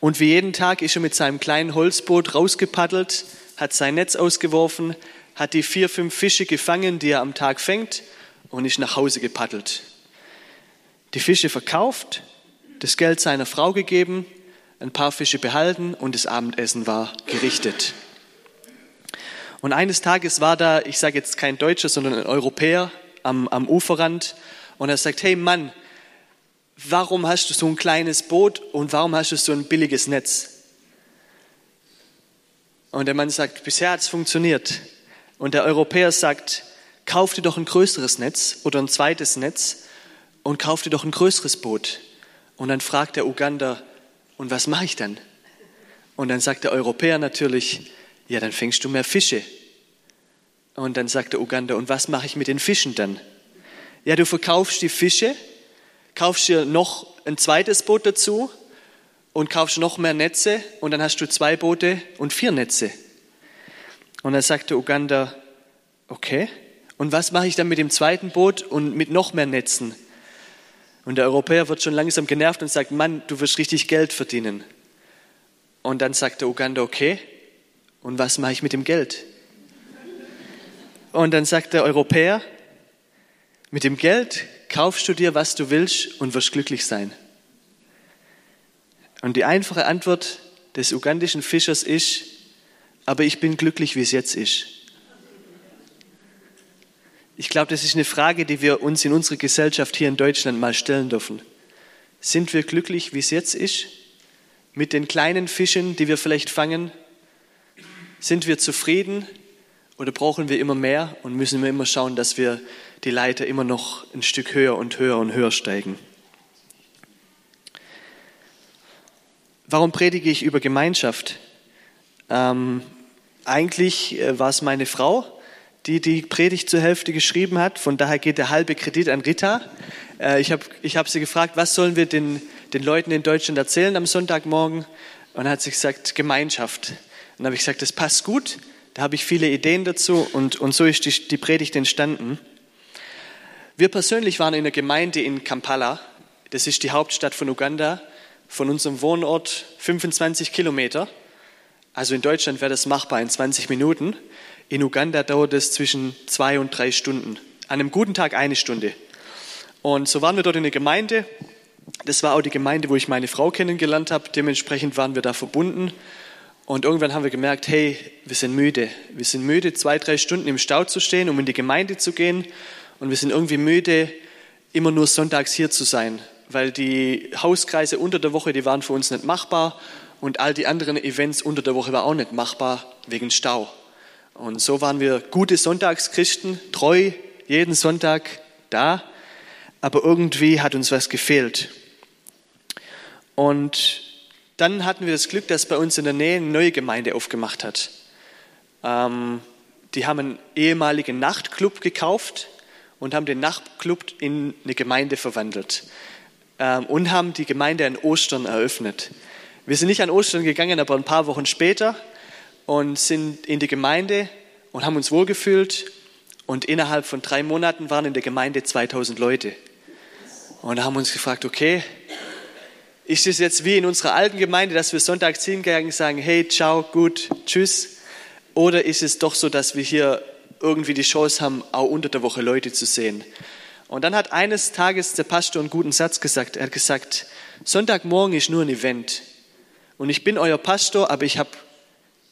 Und 0.00 0.18
wie 0.18 0.28
jeden 0.28 0.54
Tag 0.54 0.80
ist 0.80 0.96
er 0.96 1.02
mit 1.02 1.14
seinem 1.14 1.40
kleinen 1.40 1.74
Holzboot 1.74 2.34
rausgepaddelt, 2.34 3.26
hat 3.58 3.74
sein 3.74 3.96
Netz 3.96 4.16
ausgeworfen, 4.16 4.96
hat 5.40 5.54
die 5.54 5.62
vier, 5.62 5.88
fünf 5.88 6.14
Fische 6.14 6.44
gefangen, 6.44 6.98
die 6.98 7.12
er 7.12 7.20
am 7.20 7.32
Tag 7.32 7.62
fängt, 7.62 8.02
und 8.50 8.66
ist 8.66 8.78
nach 8.78 8.96
Hause 8.96 9.20
gepaddelt. 9.20 9.82
Die 11.14 11.20
Fische 11.20 11.48
verkauft, 11.48 12.22
das 12.80 12.98
Geld 12.98 13.20
seiner 13.20 13.46
Frau 13.46 13.72
gegeben, 13.72 14.26
ein 14.80 14.90
paar 14.90 15.12
Fische 15.12 15.38
behalten 15.38 15.94
und 15.94 16.14
das 16.14 16.26
Abendessen 16.26 16.86
war 16.86 17.10
gerichtet. 17.24 17.94
Und 19.62 19.72
eines 19.72 20.02
Tages 20.02 20.42
war 20.42 20.58
da, 20.58 20.82
ich 20.82 20.98
sage 20.98 21.16
jetzt 21.16 21.38
kein 21.38 21.56
Deutscher, 21.56 21.88
sondern 21.88 22.12
ein 22.16 22.26
Europäer 22.26 22.92
am, 23.22 23.48
am 23.48 23.66
Uferrand 23.66 24.36
und 24.76 24.90
er 24.90 24.98
sagt, 24.98 25.22
hey 25.22 25.36
Mann, 25.36 25.72
warum 26.76 27.26
hast 27.26 27.48
du 27.48 27.54
so 27.54 27.66
ein 27.66 27.76
kleines 27.76 28.24
Boot 28.24 28.58
und 28.74 28.92
warum 28.92 29.14
hast 29.14 29.32
du 29.32 29.36
so 29.36 29.52
ein 29.52 29.64
billiges 29.64 30.06
Netz? 30.06 30.50
Und 32.90 33.06
der 33.06 33.14
Mann 33.14 33.30
sagt, 33.30 33.64
bisher 33.64 33.92
hat 33.92 34.00
es 34.00 34.08
funktioniert. 34.08 34.82
Und 35.40 35.54
der 35.54 35.64
Europäer 35.64 36.12
sagt, 36.12 36.64
kauf 37.06 37.32
dir 37.32 37.40
doch 37.40 37.56
ein 37.56 37.64
größeres 37.64 38.18
Netz 38.18 38.58
oder 38.64 38.78
ein 38.78 38.88
zweites 38.88 39.36
Netz 39.36 39.84
und 40.42 40.58
kauf 40.58 40.82
dir 40.82 40.90
doch 40.90 41.02
ein 41.02 41.10
größeres 41.10 41.62
Boot. 41.62 42.00
Und 42.58 42.68
dann 42.68 42.82
fragt 42.82 43.16
der 43.16 43.26
Uganda, 43.26 43.82
und 44.36 44.50
was 44.50 44.66
mache 44.66 44.84
ich 44.84 44.96
dann? 44.96 45.18
Und 46.14 46.28
dann 46.28 46.40
sagt 46.40 46.64
der 46.64 46.72
Europäer 46.72 47.18
natürlich, 47.18 47.90
ja, 48.28 48.38
dann 48.38 48.52
fängst 48.52 48.84
du 48.84 48.90
mehr 48.90 49.02
Fische. 49.02 49.40
Und 50.74 50.98
dann 50.98 51.08
sagt 51.08 51.32
der 51.32 51.40
Uganda, 51.40 51.74
und 51.74 51.88
was 51.88 52.08
mache 52.08 52.26
ich 52.26 52.36
mit 52.36 52.46
den 52.46 52.58
Fischen 52.58 52.94
dann? 52.94 53.18
Ja, 54.04 54.16
du 54.16 54.26
verkaufst 54.26 54.82
die 54.82 54.90
Fische, 54.90 55.34
kaufst 56.14 56.48
dir 56.48 56.66
noch 56.66 57.06
ein 57.24 57.38
zweites 57.38 57.82
Boot 57.82 58.04
dazu 58.04 58.50
und 59.32 59.48
kaufst 59.48 59.78
noch 59.78 59.96
mehr 59.96 60.12
Netze 60.12 60.62
und 60.82 60.90
dann 60.90 61.00
hast 61.00 61.18
du 61.22 61.26
zwei 61.26 61.56
Boote 61.56 62.02
und 62.18 62.34
vier 62.34 62.52
Netze. 62.52 62.90
Und 64.22 64.32
dann 64.32 64.42
sagte 64.42 64.76
Uganda, 64.76 65.34
okay, 66.08 66.48
und 66.98 67.12
was 67.12 67.32
mache 67.32 67.46
ich 67.46 67.56
dann 67.56 67.68
mit 67.68 67.78
dem 67.78 67.90
zweiten 67.90 68.30
Boot 68.30 68.62
und 68.62 68.94
mit 68.94 69.10
noch 69.10 69.32
mehr 69.32 69.46
Netzen? 69.46 69.94
Und 71.06 71.16
der 71.16 71.24
Europäer 71.24 71.68
wird 71.68 71.82
schon 71.82 71.94
langsam 71.94 72.26
genervt 72.26 72.60
und 72.60 72.68
sagt, 72.68 72.90
Mann, 72.90 73.22
du 73.26 73.40
wirst 73.40 73.56
richtig 73.56 73.88
Geld 73.88 74.12
verdienen. 74.12 74.62
Und 75.82 76.02
dann 76.02 76.12
sagt 76.12 76.42
der 76.42 76.48
Uganda, 76.48 76.82
okay, 76.82 77.18
und 78.02 78.18
was 78.18 78.38
mache 78.38 78.52
ich 78.52 78.62
mit 78.62 78.74
dem 78.74 78.84
Geld? 78.84 79.24
Und 81.12 81.32
dann 81.32 81.44
sagt 81.44 81.72
der 81.72 81.84
Europäer, 81.84 82.42
mit 83.70 83.84
dem 83.84 83.96
Geld 83.96 84.46
kaufst 84.68 85.08
du 85.08 85.14
dir, 85.14 85.34
was 85.34 85.54
du 85.54 85.70
willst 85.70 86.20
und 86.20 86.34
wirst 86.34 86.52
glücklich 86.52 86.84
sein. 86.86 87.12
Und 89.22 89.36
die 89.36 89.44
einfache 89.44 89.86
Antwort 89.86 90.40
des 90.76 90.92
ugandischen 90.92 91.42
Fischers 91.42 91.82
ist, 91.82 92.24
aber 93.10 93.24
ich 93.24 93.40
bin 93.40 93.56
glücklich, 93.56 93.96
wie 93.96 94.02
es 94.02 94.12
jetzt 94.12 94.36
ist. 94.36 94.66
Ich 97.36 97.48
glaube, 97.48 97.66
das 97.70 97.82
ist 97.82 97.96
eine 97.96 98.04
Frage, 98.04 98.46
die 98.46 98.62
wir 98.62 98.84
uns 98.84 99.04
in 99.04 99.12
unserer 99.12 99.36
Gesellschaft 99.36 99.96
hier 99.96 100.06
in 100.06 100.16
Deutschland 100.16 100.60
mal 100.60 100.72
stellen 100.74 101.08
dürfen. 101.08 101.42
Sind 102.20 102.54
wir 102.54 102.62
glücklich, 102.62 103.12
wie 103.12 103.18
es 103.18 103.30
jetzt 103.30 103.56
ist? 103.56 103.86
Mit 104.74 104.92
den 104.92 105.08
kleinen 105.08 105.48
Fischen, 105.48 105.96
die 105.96 106.06
wir 106.06 106.18
vielleicht 106.18 106.50
fangen? 106.50 106.92
Sind 108.20 108.46
wir 108.46 108.58
zufrieden 108.58 109.26
oder 109.98 110.12
brauchen 110.12 110.48
wir 110.48 110.60
immer 110.60 110.76
mehr 110.76 111.16
und 111.24 111.34
müssen 111.34 111.60
wir 111.62 111.68
immer 111.68 111.86
schauen, 111.86 112.14
dass 112.14 112.38
wir 112.38 112.60
die 113.02 113.10
Leiter 113.10 113.44
immer 113.44 113.64
noch 113.64 114.06
ein 114.14 114.22
Stück 114.22 114.54
höher 114.54 114.78
und 114.78 115.00
höher 115.00 115.18
und 115.18 115.32
höher 115.32 115.50
steigen? 115.50 115.98
Warum 119.66 119.90
predige 119.90 120.30
ich 120.30 120.44
über 120.44 120.60
Gemeinschaft? 120.60 121.40
Ähm, 122.28 122.84
eigentlich 123.50 124.18
äh, 124.18 124.38
war 124.38 124.48
es 124.48 124.62
meine 124.62 124.86
Frau, 124.86 125.26
die 125.86 126.00
die 126.00 126.22
Predigt 126.22 126.70
zur 126.70 126.80
Hälfte 126.80 127.12
geschrieben 127.12 127.58
hat. 127.58 127.78
Von 127.78 127.96
daher 127.96 128.18
geht 128.18 128.38
der 128.38 128.50
halbe 128.50 128.74
Kredit 128.74 129.08
an 129.08 129.20
Rita. 129.20 129.60
Äh, 130.18 130.40
ich 130.40 130.52
habe 130.52 130.62
ich 130.82 130.96
hab 130.96 131.08
sie 131.08 131.20
gefragt, 131.20 131.56
was 131.56 131.74
sollen 131.74 131.96
wir 131.96 132.06
den, 132.06 132.40
den 132.72 132.82
Leuten 132.82 133.10
in 133.10 133.22
Deutschland 133.22 133.58
erzählen 133.58 133.96
am 133.96 134.06
Sonntagmorgen? 134.06 134.78
Und 135.34 135.44
dann 135.44 135.48
hat 135.48 135.62
sie 135.62 135.70
gesagt, 135.70 136.14
Gemeinschaft. 136.14 136.90
Und 136.90 136.98
dann 137.38 137.46
habe 137.46 137.54
ich 137.54 137.60
gesagt, 137.60 137.82
das 137.82 137.92
passt 137.92 138.24
gut. 138.24 138.58
Da 138.94 139.02
habe 139.02 139.14
ich 139.14 139.24
viele 139.24 139.48
Ideen 139.48 139.84
dazu 139.84 140.26
und, 140.32 140.56
und 140.56 140.74
so 140.74 140.84
ist 140.84 141.04
die, 141.04 141.28
die 141.28 141.36
Predigt 141.36 141.76
entstanden. 141.76 142.38
Wir 143.76 143.88
persönlich 143.88 144.40
waren 144.40 144.54
in 144.54 144.64
der 144.64 144.72
Gemeinde 144.72 145.22
in 145.22 145.44
Kampala. 145.44 146.00
Das 146.50 146.66
ist 146.66 146.82
die 146.82 146.90
Hauptstadt 146.90 147.34
von 147.34 147.48
Uganda. 147.48 148.02
Von 148.48 148.68
unserem 148.68 149.00
Wohnort 149.00 149.64
25 149.78 150.52
Kilometer. 150.52 151.08
Also 151.92 152.14
in 152.14 152.22
Deutschland 152.22 152.60
wäre 152.60 152.70
das 152.70 152.86
machbar 152.86 153.20
in 153.20 153.28
20 153.28 153.68
Minuten. 153.68 154.14
In 154.68 154.82
Uganda 154.82 155.24
dauert 155.24 155.52
es 155.52 155.72
zwischen 155.72 156.14
zwei 156.26 156.60
und 156.60 156.76
drei 156.76 156.92
Stunden. 156.92 157.36
An 157.66 157.80
einem 157.80 157.90
guten 157.90 158.14
Tag 158.14 158.34
eine 158.34 158.54
Stunde. 158.54 158.94
Und 159.82 160.08
so 160.08 160.22
waren 160.22 160.36
wir 160.36 160.44
dort 160.44 160.54
in 160.54 160.62
der 160.62 160.70
Gemeinde. 160.70 161.24
Das 162.04 162.22
war 162.22 162.34
auch 162.34 162.42
die 162.42 162.50
Gemeinde, 162.50 162.88
wo 162.88 162.96
ich 162.96 163.08
meine 163.08 163.26
Frau 163.26 163.50
kennengelernt 163.50 164.12
habe. 164.12 164.28
Dementsprechend 164.28 164.96
waren 164.96 165.16
wir 165.16 165.22
da 165.22 165.32
verbunden. 165.32 165.92
Und 166.64 166.84
irgendwann 166.84 167.12
haben 167.12 167.24
wir 167.24 167.30
gemerkt, 167.30 167.66
hey, 167.66 167.96
wir 168.24 168.36
sind 168.36 168.54
müde. 168.54 168.88
Wir 169.12 169.24
sind 169.24 169.44
müde, 169.44 169.72
zwei, 169.72 169.98
drei 169.98 170.16
Stunden 170.16 170.46
im 170.46 170.58
Stau 170.58 170.84
zu 170.84 171.00
stehen, 171.00 171.28
um 171.28 171.40
in 171.40 171.46
die 171.46 171.52
Gemeinde 171.52 171.96
zu 171.96 172.12
gehen. 172.12 172.46
Und 173.00 173.10
wir 173.10 173.16
sind 173.16 173.30
irgendwie 173.30 173.56
müde, 173.56 174.12
immer 174.72 174.92
nur 174.92 175.08
sonntags 175.08 175.52
hier 175.54 175.70
zu 175.70 175.82
sein, 175.82 176.20
weil 176.48 176.70
die 176.70 177.32
Hauskreise 177.36 177.98
unter 177.98 178.20
der 178.20 178.32
Woche, 178.32 178.52
die 178.52 178.64
waren 178.64 178.82
für 178.82 178.92
uns 178.92 179.10
nicht 179.10 179.24
machbar 179.24 179.80
und 180.20 180.40
all 180.40 180.54
die 180.54 180.66
anderen 180.66 180.96
Events 180.96 181.42
unter 181.42 181.62
der 181.62 181.74
Woche 181.74 181.92
waren 181.92 182.04
auch 182.04 182.14
nicht 182.14 182.32
machbar 182.32 182.84
wegen 183.06 183.30
Stau. 183.30 183.72
Und 184.34 184.60
so 184.60 184.80
waren 184.80 185.00
wir 185.00 185.20
gute 185.20 185.56
Sonntagschristen, 185.56 186.60
treu 186.72 187.12
jeden 187.46 187.74
Sonntag 187.74 188.40
da, 188.70 189.02
aber 189.80 190.04
irgendwie 190.04 190.60
hat 190.60 190.74
uns 190.74 190.92
was 190.92 191.08
gefehlt. 191.08 191.70
Und 193.34 194.02
dann 194.56 194.84
hatten 194.84 195.06
wir 195.06 195.12
das 195.12 195.28
Glück, 195.28 195.48
dass 195.48 195.66
bei 195.66 195.76
uns 195.76 195.96
in 195.98 196.04
der 196.04 196.12
Nähe 196.12 196.36
eine 196.36 196.46
neue 196.46 196.70
Gemeinde 196.70 197.14
aufgemacht 197.14 197.64
hat. 197.64 197.90
Ähm, 198.84 199.40
die 199.94 200.06
haben 200.06 200.18
einen 200.18 200.38
ehemaligen 200.54 201.18
Nachtclub 201.18 201.80
gekauft 201.80 202.48
und 202.98 203.14
haben 203.14 203.26
den 203.26 203.40
Nachtclub 203.40 204.04
in 204.20 204.54
eine 204.64 204.74
Gemeinde 204.74 205.16
verwandelt 205.16 205.84
ähm, 206.58 206.86
und 206.86 207.10
haben 207.10 207.32
die 207.32 207.46
Gemeinde 207.46 207.86
an 207.86 207.96
Ostern 207.96 208.46
eröffnet. 208.46 209.10
Wir 209.70 209.76
sind 209.76 209.86
nicht 209.86 210.02
an 210.02 210.10
Ostern 210.10 210.42
gegangen, 210.42 210.80
aber 210.80 210.96
ein 210.96 211.04
paar 211.04 211.28
Wochen 211.28 211.46
später 211.46 211.94
und 212.66 212.98
sind 212.98 213.46
in 213.46 213.60
die 213.60 213.68
Gemeinde 213.68 214.28
und 214.72 214.84
haben 214.84 214.96
uns 214.96 215.12
wohlgefühlt 215.12 215.92
und 216.46 216.64
innerhalb 216.64 217.06
von 217.06 217.22
drei 217.22 217.44
Monaten 217.44 217.88
waren 217.88 218.04
in 218.04 218.12
der 218.12 218.20
Gemeinde 218.20 218.64
2000 218.64 219.20
Leute. 219.20 219.54
Und 220.62 220.82
haben 220.82 220.96
uns 220.96 221.12
gefragt, 221.12 221.44
okay, 221.44 221.84
ist 223.04 223.28
es 223.28 223.38
jetzt 223.38 223.64
wie 223.64 223.76
in 223.76 223.86
unserer 223.86 224.14
alten 224.14 224.38
Gemeinde, 224.38 224.74
dass 224.74 224.92
wir 224.92 224.98
sonntags 224.98 225.44
hingegangen 225.44 225.84
und 225.86 225.94
sagen, 225.94 226.18
hey, 226.18 226.48
ciao, 226.48 226.82
gut, 226.82 227.28
tschüss? 227.46 227.98
Oder 228.54 228.84
ist 228.84 229.04
es 229.04 229.20
doch 229.20 229.36
so, 229.36 229.48
dass 229.48 229.76
wir 229.76 229.84
hier 229.84 230.20
irgendwie 230.60 230.94
die 230.94 231.02
Chance 231.02 231.42
haben, 231.42 231.62
auch 231.70 231.84
unter 231.84 232.08
der 232.08 232.22
Woche 232.22 232.42
Leute 232.42 232.72
zu 232.72 232.86
sehen? 232.86 233.22
Und 233.86 234.02
dann 234.02 234.16
hat 234.16 234.32
eines 234.32 234.72
Tages 234.72 235.12
der 235.12 235.22
Pastor 235.22 235.60
einen 235.60 235.70
guten 235.70 235.92
Satz 235.92 236.18
gesagt. 236.18 236.56
Er 236.56 236.64
hat 236.64 236.72
gesagt, 236.72 237.26
Sonntagmorgen 237.62 238.36
ist 238.36 238.50
nur 238.50 238.62
ein 238.62 238.68
Event. 238.68 239.22
Und 240.00 240.08
ich 240.08 240.24
bin 240.24 240.38
euer 240.38 240.56
Pastor, 240.56 241.10
aber 241.10 241.26
ich 241.26 241.36
habe 241.36 241.50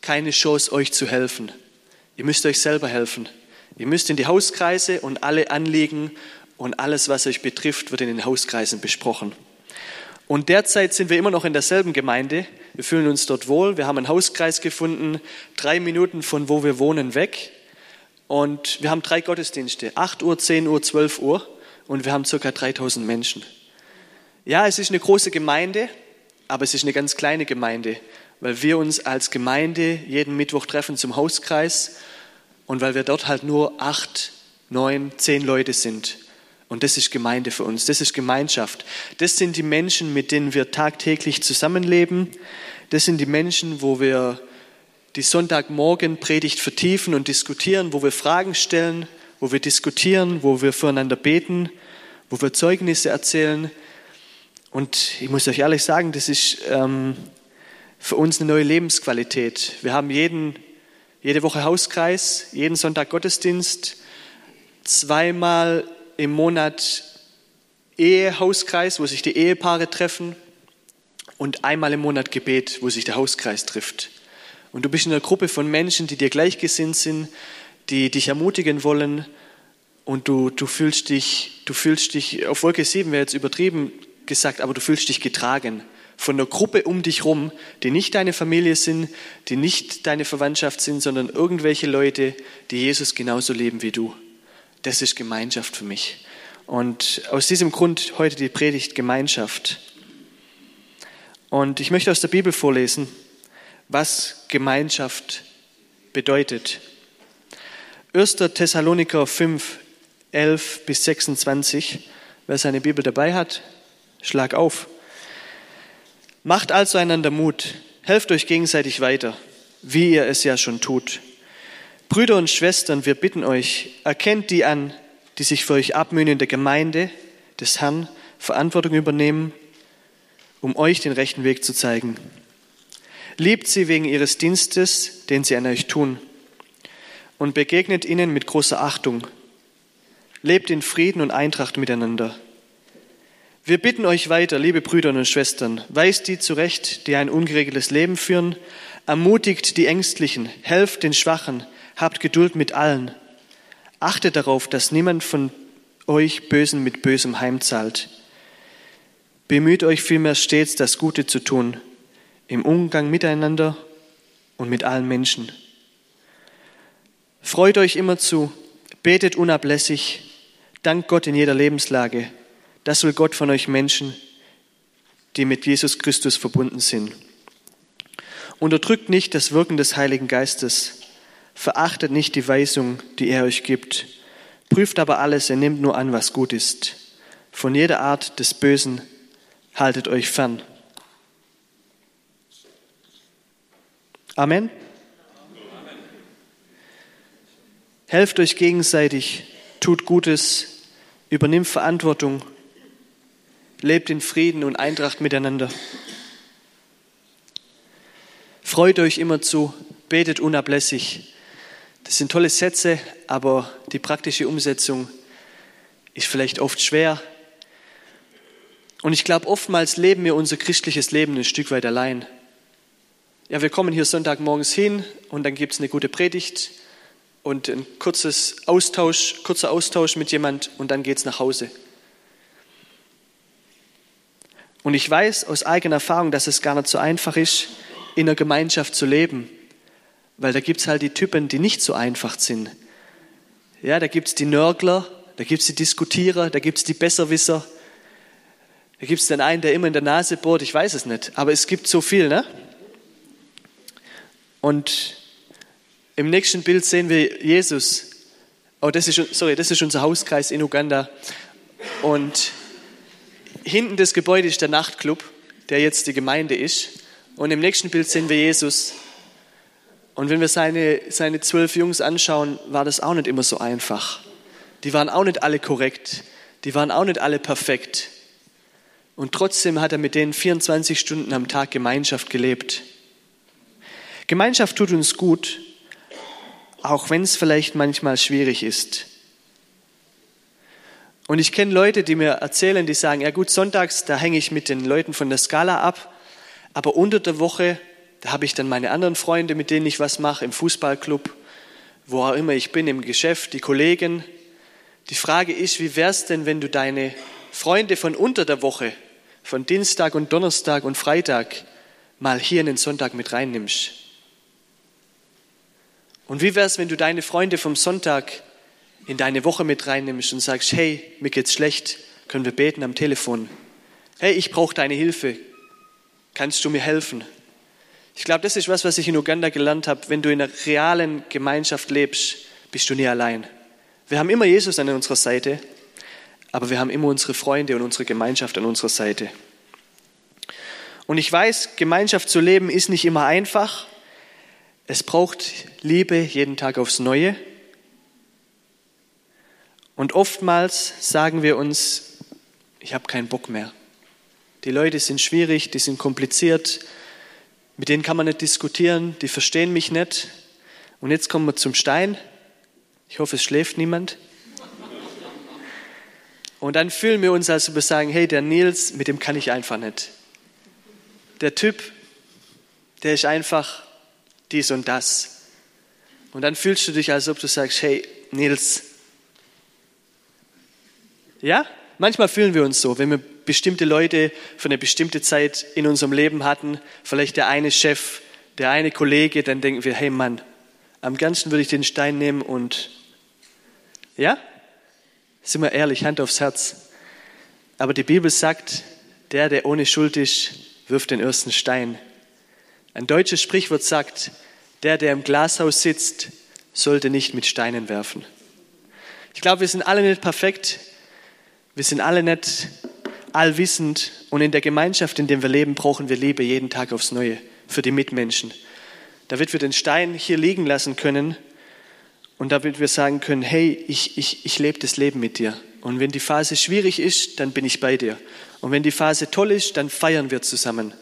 keine 0.00 0.30
Chance, 0.30 0.72
euch 0.72 0.90
zu 0.90 1.06
helfen. 1.06 1.52
Ihr 2.16 2.25
müsst 2.25 2.46
euch 2.46 2.62
selber 2.62 2.88
helfen. 2.88 3.28
Ihr 3.76 3.87
müsst 3.87 4.08
in 4.08 4.16
die 4.16 4.25
Hauskreise 4.25 5.02
und 5.02 5.22
alle 5.22 5.50
Anliegen 5.50 6.12
und 6.56 6.80
alles, 6.80 7.10
was 7.10 7.26
euch 7.26 7.42
betrifft, 7.42 7.90
wird 7.90 8.00
in 8.00 8.06
den 8.06 8.25
Hauskreisen 8.25 8.80
besprochen. 8.80 9.32
Und 10.28 10.48
derzeit 10.48 10.94
sind 10.94 11.10
wir 11.10 11.18
immer 11.18 11.30
noch 11.30 11.44
in 11.44 11.52
derselben 11.52 11.92
Gemeinde. 11.92 12.46
Wir 12.72 12.84
fühlen 12.84 13.06
uns 13.06 13.26
dort 13.26 13.48
wohl. 13.48 13.76
Wir 13.76 13.87
haben 13.87 13.98
einen 13.98 14.08
Hauskreis 14.08 14.62
gefunden, 14.62 15.20
drei 15.58 15.78
Minuten 15.78 16.22
von 16.22 16.48
wo 16.48 16.64
wir 16.64 16.78
wohnen 16.78 17.14
weg. 17.14 17.52
Und 18.28 18.80
wir 18.80 18.88
haben 18.88 19.02
drei 19.02 19.20
Gottesdienste, 19.20 19.92
8 19.94 20.22
Uhr, 20.22 20.38
10 20.38 20.68
Uhr, 20.68 20.80
12 20.80 21.18
Uhr. 21.18 21.46
Und 21.87 22.06
wir 22.06 22.12
haben 22.12 22.25
circa 22.25 22.50
3000 22.50 23.06
Menschen. 23.06 23.44
Ja, 24.46 24.66
es 24.66 24.78
ist 24.78 24.90
eine 24.90 25.00
große 25.00 25.30
Gemeinde, 25.30 25.90
aber 26.49 26.64
es 26.64 26.75
ist 26.75 26.83
eine 26.83 26.93
ganz 26.93 27.17
kleine 27.17 27.45
Gemeinde, 27.45 27.97
weil 28.40 28.61
wir 28.62 28.78
uns 28.78 29.00
als 29.00 29.31
Gemeinde 29.31 30.00
jeden 30.07 30.37
Mittwoch 30.37 30.67
treffen 30.67 30.97
zum 30.97 31.17
Hauskreis 31.17 31.97
und 32.67 32.81
weil 32.81 32.95
wir 32.95 33.05
dort 33.05 33.28
halt 33.28 33.43
nur 33.43 33.81
acht, 33.81 34.33
neun, 34.71 35.12
zehn 35.17 35.45
Leute 35.45 35.73
sind. 35.73 36.19
Und 36.69 36.83
das 36.83 36.99
ist 36.99 37.11
Gemeinde 37.11 37.50
für 37.50 37.64
uns, 37.64 37.87
das 37.87 38.00
ist 38.00 38.12
Gemeinschaft. 38.12 38.85
Das 39.19 39.37
sind 39.37 39.57
die 39.57 39.62
Menschen, 39.62 40.12
mit 40.12 40.33
denen 40.33 40.52
wir 40.52 40.71
tagtäglich 40.71 41.43
zusammenleben. 41.43 42.28
Das 42.90 43.05
sind 43.05 43.19
die 43.19 43.26
Menschen, 43.26 43.81
wo 43.81 44.00
wir 44.00 44.40
die 45.17 45.23
Sonntagmorgen 45.23 46.19
Predigt 46.19 46.61
vertiefen 46.61 47.14
und 47.14 47.28
diskutieren, 47.28 47.93
wo 47.93 48.02
wir 48.02 48.12
Fragen 48.12 48.55
stellen, 48.55 49.09
wo 49.40 49.50
wir 49.50 49.61
diskutieren, 49.61 50.43
wo 50.43 50.61
wir 50.61 50.73
füreinander 50.73 51.17
beten, 51.17 51.71
wo 52.28 52.40
wir 52.40 52.52
Zeugnisse 52.52 53.09
erzählen. 53.09 53.71
Und 54.78 55.20
ich 55.20 55.28
muss 55.28 55.49
euch 55.49 55.58
ehrlich 55.58 55.82
sagen, 55.82 56.12
das 56.12 56.28
ist 56.28 56.58
ähm, 56.68 57.16
für 57.99 58.14
uns 58.14 58.40
eine 58.40 58.52
neue 58.52 58.62
Lebensqualität. 58.62 59.73
Wir 59.82 59.92
haben 59.92 60.08
jeden, 60.08 60.54
jede 61.20 61.42
Woche 61.42 61.64
Hauskreis, 61.64 62.50
jeden 62.52 62.76
Sonntag 62.76 63.11
Gottesdienst, 63.11 63.97
zweimal 64.85 65.82
im 66.16 66.30
Monat 66.30 67.02
Ehehauskreis, 67.97 69.00
wo 69.00 69.06
sich 69.06 69.20
die 69.20 69.37
Ehepaare 69.37 69.90
treffen 69.90 70.37
und 71.38 71.64
einmal 71.64 71.92
im 71.92 71.99
Monat 71.99 72.30
Gebet, 72.30 72.78
wo 72.80 72.88
sich 72.88 73.04
der 73.04 73.16
Hauskreis 73.16 73.66
trifft. 73.66 74.11
Und 74.70 74.85
du 74.85 74.88
bist 74.88 75.06
in 75.06 75.12
einer 75.12 75.20
Gruppe 75.20 75.49
von 75.49 75.68
Menschen, 75.68 76.06
die 76.06 76.14
dir 76.14 76.30
gleichgesinnt 76.30 76.94
sind, 76.94 77.26
die 77.90 78.12
dich 78.12 78.28
ermutigen 78.28 78.85
wollen 78.85 79.26
und 80.04 80.28
du, 80.28 80.50
du 80.50 80.66
fühlst 80.66 81.08
dich, 81.08 81.62
du 81.64 81.75
fühlst 81.75 82.14
dich, 82.14 82.47
auf 82.47 82.62
Wolke 82.62 82.85
7 82.85 83.11
wäre 83.11 83.23
jetzt 83.23 83.35
übertrieben 83.35 83.90
gesagt, 84.28 84.61
aber 84.61 84.75
du 84.75 84.80
fühlst 84.80 85.08
dich 85.08 85.20
getragen 85.20 85.82
von 86.16 86.37
einer 86.37 86.47
Gruppe 86.47 86.85
um 86.85 87.02
dich 87.02 87.25
rum, 87.25 87.50
die 87.82 87.90
nicht 87.90 88.14
deine 88.14 88.32
Familie 88.32 88.76
sind, 88.76 89.08
die 89.49 89.56
nicht 89.56 90.06
deine 90.06 90.25
Verwandtschaft 90.25 90.80
sind, 90.80 91.00
sondern 91.00 91.28
irgendwelche 91.28 91.88
Leute, 91.88 92.37
die 92.70 92.78
Jesus 92.78 93.16
genauso 93.16 93.52
leben 93.52 93.82
wie 93.82 93.92
du 93.92 94.14
das 94.82 95.02
ist 95.02 95.16
Gemeinschaft 95.16 95.76
für 95.76 95.85
mich. 95.85 96.25
Und 96.66 97.23
aus 97.30 97.47
diesem 97.47 97.73
Grund 97.73 98.14
heute 98.18 98.37
die 98.37 98.49
Predigt 98.49 98.94
Gemeinschaft. 98.94 99.80
Und 101.50 101.80
ich 101.80 101.90
möchte 101.90 102.11
aus 102.11 102.20
der 102.20 102.28
Bibel 102.28 102.52
vorlesen, 102.52 103.08
was 103.88 104.44
Gemeinschaft 104.49 105.44
bedeutet. 106.12 106.80
1. 108.12 108.37
Thessaloniker 108.54 109.26
5, 109.26 109.78
11 110.32 110.87
bis 110.87 111.04
26. 111.04 112.08
Wer 112.47 112.58
seine 112.58 112.80
Bibel 112.80 113.02
dabei 113.02 113.35
hat, 113.35 113.62
schlag 114.22 114.54
auf. 114.54 114.88
Macht 116.44 116.72
also 116.72 116.98
einander 116.98 117.30
Mut, 117.30 117.75
helft 118.02 118.32
euch 118.32 118.46
gegenseitig 118.46 119.00
weiter, 119.00 119.37
wie 119.82 120.12
ihr 120.12 120.26
es 120.26 120.44
ja 120.44 120.56
schon 120.56 120.80
tut. 120.80 121.20
Brüder 122.08 122.37
und 122.37 122.48
Schwestern, 122.48 123.04
wir 123.04 123.14
bitten 123.14 123.44
euch, 123.44 123.90
erkennt 124.04 124.50
die 124.50 124.64
an, 124.64 124.94
die 125.37 125.42
sich 125.42 125.64
für 125.64 125.75
euch 125.75 125.94
abmühen 125.94 126.28
in 126.28 126.38
der 126.38 126.46
Gemeinde 126.46 127.10
des 127.60 127.80
Herrn, 127.80 128.08
Verantwortung 128.38 128.94
übernehmen, 128.94 129.52
um 130.60 130.76
euch 130.76 131.00
den 131.00 131.12
rechten 131.12 131.44
Weg 131.44 131.64
zu 131.64 131.72
zeigen. 131.72 132.16
Liebt 133.37 133.68
sie 133.68 133.88
wegen 133.88 134.04
ihres 134.04 134.38
Dienstes, 134.38 135.26
den 135.26 135.44
sie 135.44 135.56
an 135.56 135.66
euch 135.66 135.87
tun, 135.87 136.18
und 137.38 137.54
begegnet 137.54 138.04
ihnen 138.04 138.32
mit 138.32 138.46
großer 138.46 138.80
Achtung. 138.82 139.26
Lebt 140.42 140.70
in 140.70 140.82
Frieden 140.82 141.20
und 141.20 141.30
Eintracht 141.30 141.76
miteinander. 141.76 142.37
Wir 143.68 143.76
bitten 143.76 144.06
euch 144.06 144.30
weiter, 144.30 144.58
liebe 144.58 144.80
Brüder 144.80 145.10
und 145.10 145.28
Schwestern, 145.28 145.84
weist 145.90 146.26
die 146.26 146.38
zurecht, 146.38 147.06
die 147.06 147.16
ein 147.16 147.28
ungeregeltes 147.28 147.90
Leben 147.90 148.16
führen, 148.16 148.56
ermutigt 149.04 149.76
die 149.76 149.84
Ängstlichen, 149.84 150.48
helft 150.62 151.02
den 151.02 151.12
Schwachen, 151.12 151.66
Habt 151.94 152.20
Geduld 152.20 152.56
mit 152.56 152.72
allen. 152.72 153.10
Achtet 154.00 154.37
darauf, 154.37 154.68
dass 154.68 154.90
niemand 154.90 155.22
von 155.22 155.50
euch 156.06 156.48
Bösen 156.48 156.82
mit 156.82 157.02
Bösem 157.02 157.42
heimzahlt. 157.42 158.08
Bemüht 159.48 159.84
euch 159.84 160.00
vielmehr 160.00 160.34
stets, 160.34 160.75
das 160.75 160.96
Gute 160.96 161.26
zu 161.26 161.38
tun, 161.38 161.76
im 162.46 162.64
Umgang 162.64 163.10
miteinander 163.10 163.76
und 164.56 164.70
mit 164.70 164.82
allen 164.82 165.06
Menschen. 165.06 165.52
Freut 167.42 167.76
euch 167.76 167.96
immerzu, 167.96 168.50
betet 169.02 169.37
unablässig, 169.37 170.22
dankt 170.82 171.08
Gott 171.08 171.26
in 171.26 171.34
jeder 171.34 171.52
Lebenslage. 171.52 172.30
Das 172.88 173.04
will 173.04 173.12
Gott 173.12 173.35
von 173.35 173.50
euch 173.50 173.68
Menschen, 173.68 174.16
die 175.37 175.45
mit 175.45 175.66
Jesus 175.66 175.99
Christus 175.99 176.38
verbunden 176.38 176.80
sind. 176.80 177.12
Unterdrückt 178.61 179.11
nicht 179.11 179.35
das 179.35 179.52
Wirken 179.52 179.76
des 179.76 179.99
Heiligen 179.99 180.26
Geistes. 180.26 181.00
Verachtet 181.54 182.12
nicht 182.12 182.35
die 182.35 182.49
Weisung, 182.49 183.02
die 183.18 183.28
er 183.28 183.45
euch 183.45 183.62
gibt. 183.62 184.07
Prüft 184.71 184.99
aber 184.99 185.18
alles, 185.18 185.50
er 185.50 185.57
nimmt 185.57 185.83
nur 185.83 185.99
an, 185.99 186.12
was 186.12 186.33
gut 186.33 186.54
ist. 186.54 186.97
Von 187.52 187.75
jeder 187.75 188.00
Art 188.00 188.38
des 188.38 188.54
Bösen 188.54 189.02
haltet 189.75 190.09
euch 190.09 190.30
fern. 190.30 190.62
Amen. 194.35 194.71
Helft 198.07 198.40
euch 198.40 198.57
gegenseitig, 198.57 199.45
tut 199.78 200.07
Gutes, 200.07 200.85
übernimmt 201.28 201.68
Verantwortung, 201.68 202.42
lebt 203.80 204.11
in 204.11 204.20
Frieden 204.20 204.64
und 204.64 204.76
Eintracht 204.76 205.20
miteinander. 205.20 205.68
Freut 208.62 208.99
euch 208.99 209.18
immerzu, 209.18 209.73
betet 210.08 210.40
unablässig, 210.40 211.35
das 212.08 212.16
sind 212.16 212.32
tolle 212.32 212.49
Sätze, 212.49 212.99
aber 213.26 213.70
die 213.92 213.99
praktische 213.99 214.49
Umsetzung 214.49 215.08
ist 216.14 216.26
vielleicht 216.26 216.58
oft 216.58 216.80
schwer. 216.80 217.23
Und 219.02 219.12
ich 219.12 219.25
glaube, 219.25 219.47
oftmals 219.47 219.99
leben 219.99 220.25
wir 220.25 220.35
unser 220.35 220.56
christliches 220.56 221.11
Leben 221.11 221.37
ein 221.37 221.44
Stück 221.44 221.70
weit 221.70 221.85
allein. 221.85 222.26
Ja, 223.50 223.61
wir 223.61 223.68
kommen 223.68 223.92
hier 223.92 224.06
Sonntagmorgens 224.06 224.73
hin 224.73 225.04
und 225.28 225.42
dann 225.42 225.54
gibt 225.54 225.75
es 225.75 225.80
eine 225.80 225.90
gute 225.90 226.08
Predigt 226.08 226.70
und 227.42 227.68
ein 227.68 227.87
kurzes 227.99 228.56
Austausch, 228.66 229.42
kurzer 229.42 229.70
Austausch 229.70 230.16
mit 230.16 230.32
jemand 230.32 230.70
und 230.78 230.90
dann 230.90 231.02
geht 231.02 231.18
es 231.18 231.26
nach 231.26 231.38
Hause. 231.38 231.70
Und 234.88 234.95
ich 234.95 235.11
weiß 235.11 235.45
aus 235.45 235.64
eigener 235.64 235.97
Erfahrung, 235.97 236.30
dass 236.30 236.47
es 236.47 236.62
gar 236.62 236.75
nicht 236.75 236.88
so 236.88 236.97
einfach 236.97 237.37
ist, 237.37 237.68
in 238.16 238.26
einer 238.26 238.35
Gemeinschaft 238.35 238.95
zu 238.95 239.04
leben. 239.04 239.50
Weil 240.38 240.54
da 240.54 240.61
gibt 240.61 240.80
es 240.80 240.87
halt 240.87 241.02
die 241.02 241.11
Typen, 241.11 241.47
die 241.47 241.59
nicht 241.59 241.83
so 241.83 241.92
einfach 241.92 242.38
sind. 242.38 242.71
Ja, 243.83 244.00
da 244.00 244.07
gibt 244.07 244.28
es 244.28 244.35
die 244.35 244.47
Nörgler, 244.47 245.07
da 245.37 245.45
gibt 245.45 245.61
es 245.61 245.66
die 245.66 245.75
Diskutierer, 245.75 246.49
da 246.49 246.59
gibt 246.59 246.78
es 246.78 246.85
die 246.85 246.95
Besserwisser. 246.95 247.66
Da 248.99 249.07
gibt 249.07 249.21
es 249.21 249.26
den 249.26 249.42
einen, 249.42 249.61
der 249.61 249.75
immer 249.75 249.88
in 249.88 249.92
der 249.92 250.00
Nase 250.00 250.38
bohrt, 250.38 250.62
ich 250.62 250.73
weiß 250.73 250.95
es 250.95 251.04
nicht. 251.04 251.33
Aber 251.35 251.52
es 251.52 251.66
gibt 251.66 251.87
so 251.87 252.00
viel, 252.00 252.28
ne? 252.28 252.47
Und 254.62 255.18
im 256.16 256.30
nächsten 256.30 256.62
Bild 256.62 256.87
sehen 256.87 257.11
wir 257.11 257.45
Jesus. 257.45 258.07
Oh, 258.80 258.90
das 258.90 259.07
ist, 259.07 259.35
sorry, 259.35 259.54
das 259.54 259.71
ist 259.71 259.83
unser 259.83 260.00
Hauskreis 260.00 260.50
in 260.50 260.62
Uganda. 260.62 261.11
Und 262.00 262.52
hinten 263.65 263.97
des 263.97 264.15
Gebäudes 264.15 264.53
ist 264.53 264.62
der 264.62 264.69
Nachtclub, 264.69 265.23
der 265.69 265.81
jetzt 265.81 266.07
die 266.07 266.12
Gemeinde 266.12 266.55
ist. 266.55 267.00
Und 267.37 267.50
im 267.50 267.61
nächsten 267.61 267.91
Bild 267.91 268.09
sehen 268.09 268.29
wir 268.29 268.37
Jesus. 268.37 268.95
Und 270.15 270.31
wenn 270.31 270.41
wir 270.41 270.49
seine, 270.49 271.00
seine 271.11 271.41
zwölf 271.41 271.77
Jungs 271.77 272.00
anschauen, 272.00 272.59
war 272.67 272.85
das 272.85 273.00
auch 273.00 273.15
nicht 273.15 273.29
immer 273.29 273.43
so 273.43 273.59
einfach. 273.59 274.21
Die 274.85 274.93
waren 274.93 275.09
auch 275.09 275.25
nicht 275.25 275.43
alle 275.43 275.59
korrekt. 275.59 276.25
Die 276.65 276.75
waren 276.75 276.91
auch 276.91 277.05
nicht 277.05 277.21
alle 277.21 277.38
perfekt. 277.38 278.11
Und 279.15 279.33
trotzdem 279.33 279.81
hat 279.81 279.93
er 279.93 279.99
mit 279.99 280.15
denen 280.15 280.33
24 280.33 280.99
Stunden 280.99 281.33
am 281.33 281.49
Tag 281.49 281.71
Gemeinschaft 281.71 282.31
gelebt. 282.31 282.83
Gemeinschaft 284.27 284.77
tut 284.77 284.91
uns 284.91 285.17
gut, 285.17 285.61
auch 286.83 287.11
wenn 287.11 287.23
es 287.23 287.37
vielleicht 287.37 287.75
manchmal 287.75 288.17
schwierig 288.17 288.62
ist. 288.62 289.07
Und 291.28 291.38
ich 291.38 291.52
kenne 291.52 291.75
Leute, 291.75 292.04
die 292.04 292.14
mir 292.14 292.30
erzählen, 292.30 292.87
die 292.87 292.94
sagen, 292.94 293.20
ja 293.20 293.30
gut, 293.30 293.50
sonntags, 293.50 294.06
da 294.06 294.16
hänge 294.16 294.38
ich 294.38 294.50
mit 294.50 294.70
den 294.70 294.87
Leuten 294.87 295.12
von 295.12 295.28
der 295.28 295.37
Skala 295.37 295.82
ab, 295.82 296.11
aber 296.73 296.97
unter 296.97 297.20
der 297.20 297.38
Woche, 297.38 297.78
da 298.23 298.32
habe 298.32 298.47
ich 298.47 298.54
dann 298.54 298.66
meine 298.66 298.90
anderen 298.90 299.14
Freunde, 299.14 299.54
mit 299.54 299.68
denen 299.68 299.85
ich 299.85 300.00
was 300.00 300.18
mache, 300.18 300.47
im 300.47 300.52
Fußballclub, 300.52 301.37
wo 302.06 302.23
auch 302.23 302.32
immer 302.32 302.54
ich 302.54 302.73
bin, 302.73 302.88
im 302.88 303.02
Geschäft, 303.02 303.52
die 303.52 303.61
Kollegen. 303.61 304.25
Die 305.11 305.14
Frage 305.14 305.52
ist, 305.52 305.80
wie 305.80 305.97
wäre 305.97 306.08
es 306.08 306.25
denn, 306.25 306.47
wenn 306.47 306.62
du 306.62 306.70
deine 306.70 307.14
Freunde 307.52 307.97
von 307.97 308.16
unter 308.16 308.47
der 308.47 308.62
Woche, 308.62 308.94
von 309.42 309.66
Dienstag 309.66 310.14
und 310.14 310.32
Donnerstag 310.32 310.82
und 310.82 310.97
Freitag, 310.97 311.62
mal 312.20 312.40
hier 312.40 312.61
in 312.61 312.66
den 312.66 312.78
Sonntag 312.78 313.12
mit 313.12 313.35
reinnimmst? 313.35 313.90
Und 316.26 316.40
wie 316.40 316.54
wäre 316.54 316.64
es, 316.64 316.78
wenn 316.78 316.88
du 316.88 316.97
deine 316.97 317.20
Freunde 317.20 317.58
vom 317.58 317.76
Sonntag 317.76 318.32
in 319.09 319.17
deine 319.17 319.45
Woche 319.45 319.65
mit 319.65 319.87
reinnimmst 319.87 320.33
und 320.35 320.41
sagst, 320.41 320.73
hey, 320.73 321.03
mir 321.19 321.31
geht's 321.31 321.55
schlecht, 321.55 321.99
können 322.29 322.45
wir 322.45 322.53
beten 322.53 322.85
am 322.85 322.95
Telefon? 322.95 323.49
Hey, 324.21 324.35
ich 324.35 324.50
brauche 324.50 324.75
deine 324.75 324.95
Hilfe, 324.95 325.37
kannst 326.35 326.65
du 326.65 326.71
mir 326.71 326.81
helfen? 326.81 327.25
Ich 328.15 328.25
glaube, 328.25 328.43
das 328.43 328.57
ist 328.57 328.69
was, 328.69 328.85
was 328.85 328.99
ich 328.99 329.09
in 329.09 329.17
Uganda 329.17 329.49
gelernt 329.49 329.88
habe. 329.88 330.03
Wenn 330.09 330.23
du 330.23 330.31
in 330.31 330.43
einer 330.43 330.53
realen 330.67 331.23
Gemeinschaft 331.31 331.91
lebst, 331.91 332.37
bist 332.71 332.91
du 332.91 332.95
nie 332.95 333.07
allein. 333.07 333.47
Wir 334.09 334.19
haben 334.19 334.29
immer 334.29 334.45
Jesus 334.45 334.79
an 334.79 334.88
unserer 334.91 335.17
Seite, 335.17 335.59
aber 336.53 336.69
wir 336.69 336.79
haben 336.79 336.91
immer 336.91 337.09
unsere 337.09 337.33
Freunde 337.33 337.77
und 337.77 337.83
unsere 337.83 338.05
Gemeinschaft 338.05 338.59
an 338.59 338.67
unserer 338.67 338.88
Seite. 338.91 339.31
Und 341.07 341.17
ich 341.17 341.33
weiß, 341.33 341.77
Gemeinschaft 341.77 342.29
zu 342.29 342.41
leben 342.41 342.69
ist 342.69 342.91
nicht 342.91 343.07
immer 343.07 343.25
einfach. 343.25 343.87
Es 344.87 345.03
braucht 345.03 345.67
Liebe 345.81 346.17
jeden 346.17 346.59
Tag 346.59 346.77
aufs 346.77 346.99
Neue. 346.99 347.37
Und 349.99 350.12
oftmals 350.12 350.93
sagen 351.00 351.43
wir 351.43 351.57
uns, 351.57 352.19
ich 352.78 352.95
habe 352.95 353.09
keinen 353.09 353.26
Bock 353.26 353.49
mehr. 353.49 353.73
Die 354.62 354.71
Leute 354.71 355.00
sind 355.00 355.21
schwierig, 355.21 355.73
die 355.73 355.81
sind 355.81 355.99
kompliziert, 355.99 356.87
mit 357.76 357.88
denen 357.88 358.05
kann 358.05 358.17
man 358.17 358.26
nicht 358.26 358.40
diskutieren, 358.40 359.17
die 359.21 359.26
verstehen 359.26 359.73
mich 359.73 359.90
nicht. 359.90 360.28
Und 361.00 361.11
jetzt 361.11 361.28
kommen 361.28 361.47
wir 361.47 361.57
zum 361.57 361.75
Stein. 361.75 362.17
Ich 363.09 363.18
hoffe, 363.18 363.35
es 363.35 363.42
schläft 363.42 363.77
niemand. 363.77 364.18
Und 366.61 366.77
dann 366.77 366.90
fühlen 366.90 367.20
wir 367.20 367.33
uns, 367.33 367.51
als 367.51 367.68
ob 367.68 367.75
wir 367.75 367.83
sagen, 367.83 368.09
hey, 368.09 368.29
der 368.29 368.40
Nils, 368.40 368.92
mit 368.92 369.09
dem 369.09 369.18
kann 369.18 369.35
ich 369.35 369.51
einfach 369.51 369.79
nicht. 369.79 370.11
Der 371.40 371.57
Typ, 371.57 371.83
der 373.03 373.14
ist 373.14 373.25
einfach 373.25 373.83
dies 374.53 374.70
und 374.70 374.87
das. 374.87 375.40
Und 376.33 376.42
dann 376.42 376.55
fühlst 376.55 376.87
du 376.87 376.92
dich, 376.92 377.11
als 377.11 377.29
ob 377.29 377.40
du 377.40 377.49
sagst, 377.49 377.83
hey, 377.83 378.07
Nils. 378.31 378.88
Ja, 381.40 381.66
manchmal 381.98 382.29
fühlen 382.29 382.55
wir 382.55 382.64
uns 382.64 382.81
so, 382.81 382.98
wenn 382.98 383.11
wir 383.11 383.18
bestimmte 383.18 383.85
Leute 383.85 384.33
für 384.57 384.66
eine 384.66 384.79
bestimmte 384.79 385.22
Zeit 385.22 385.64
in 385.77 385.87
unserem 385.87 386.12
Leben 386.12 386.42
hatten, 386.42 386.81
vielleicht 387.05 387.37
der 387.37 387.46
eine 387.46 387.70
Chef, 387.70 388.20
der 388.59 388.70
eine 388.70 388.90
Kollege, 388.90 389.44
dann 389.44 389.61
denken 389.61 389.85
wir, 389.85 389.94
hey 389.94 390.11
Mann, 390.11 390.40
am 391.01 391.16
ganzen 391.16 391.53
würde 391.53 391.62
ich 391.62 391.68
den 391.68 391.85
Stein 391.85 392.18
nehmen 392.18 392.42
und, 392.42 392.90
ja, 394.16 394.37
sind 395.42 395.62
wir 395.62 395.70
ehrlich, 395.70 396.05
Hand 396.05 396.20
aufs 396.20 396.40
Herz. 396.40 396.90
Aber 397.79 397.94
die 397.94 398.03
Bibel 398.03 398.31
sagt, 398.31 398.83
der, 399.31 399.48
der 399.48 399.64
ohne 399.64 399.87
Schuld 399.87 400.16
ist, 400.16 400.55
wirft 400.88 401.12
den 401.12 401.20
ersten 401.20 401.53
Stein. 401.53 401.98
Ein 402.94 403.07
deutsches 403.07 403.40
Sprichwort 403.40 403.85
sagt, 403.85 404.33
der, 404.83 404.98
der 404.98 405.12
im 405.12 405.22
Glashaus 405.22 405.83
sitzt, 405.83 406.31
sollte 406.72 407.11
nicht 407.11 407.33
mit 407.33 407.46
Steinen 407.46 407.88
werfen. 407.88 408.24
Ich 409.35 409.40
glaube, 409.40 409.61
wir 409.61 409.68
sind 409.68 409.83
alle 409.83 410.03
nicht 410.03 410.20
perfekt. 410.20 410.81
Wir 411.79 411.85
sind 411.85 412.01
alle 412.01 412.25
nicht 412.25 412.67
allwissend. 413.33 414.11
Und 414.31 414.41
in 414.41 414.51
der 414.51 414.61
Gemeinschaft, 414.61 415.21
in 415.21 415.29
der 415.29 415.43
wir 415.43 415.49
leben, 415.49 415.77
brauchen 415.77 416.09
wir 416.09 416.17
Liebe 416.17 416.43
jeden 416.43 416.71
Tag 416.71 416.93
aufs 416.93 417.12
Neue 417.12 417.38
für 417.69 417.83
die 417.83 417.93
Mitmenschen. 417.93 418.53
Damit 419.29 419.53
wir 419.53 419.61
den 419.61 419.73
Stein 419.73 420.12
hier 420.12 420.38
liegen 420.38 420.67
lassen 420.67 420.97
können 420.97 421.37
und 422.37 422.51
damit 422.51 422.81
wir 422.81 422.88
sagen 422.88 423.21
können, 423.21 423.43
hey, 423.43 423.85
ich, 423.87 424.19
ich, 424.19 424.45
ich 424.45 424.59
lebe 424.59 424.81
das 424.81 424.97
Leben 424.97 425.21
mit 425.21 425.38
dir. 425.38 425.57
Und 425.81 426.01
wenn 426.01 426.11
die 426.11 426.19
Phase 426.19 426.57
schwierig 426.57 426.99
ist, 426.99 427.38
dann 427.38 427.53
bin 427.53 427.64
ich 427.64 427.79
bei 427.79 427.97
dir. 427.97 428.19
Und 428.61 428.73
wenn 428.73 428.83
die 428.83 428.91
Phase 428.91 429.31
toll 429.31 429.53
ist, 429.53 429.77
dann 429.77 429.88
feiern 429.88 430.33
wir 430.33 430.43
zusammen. 430.43 430.93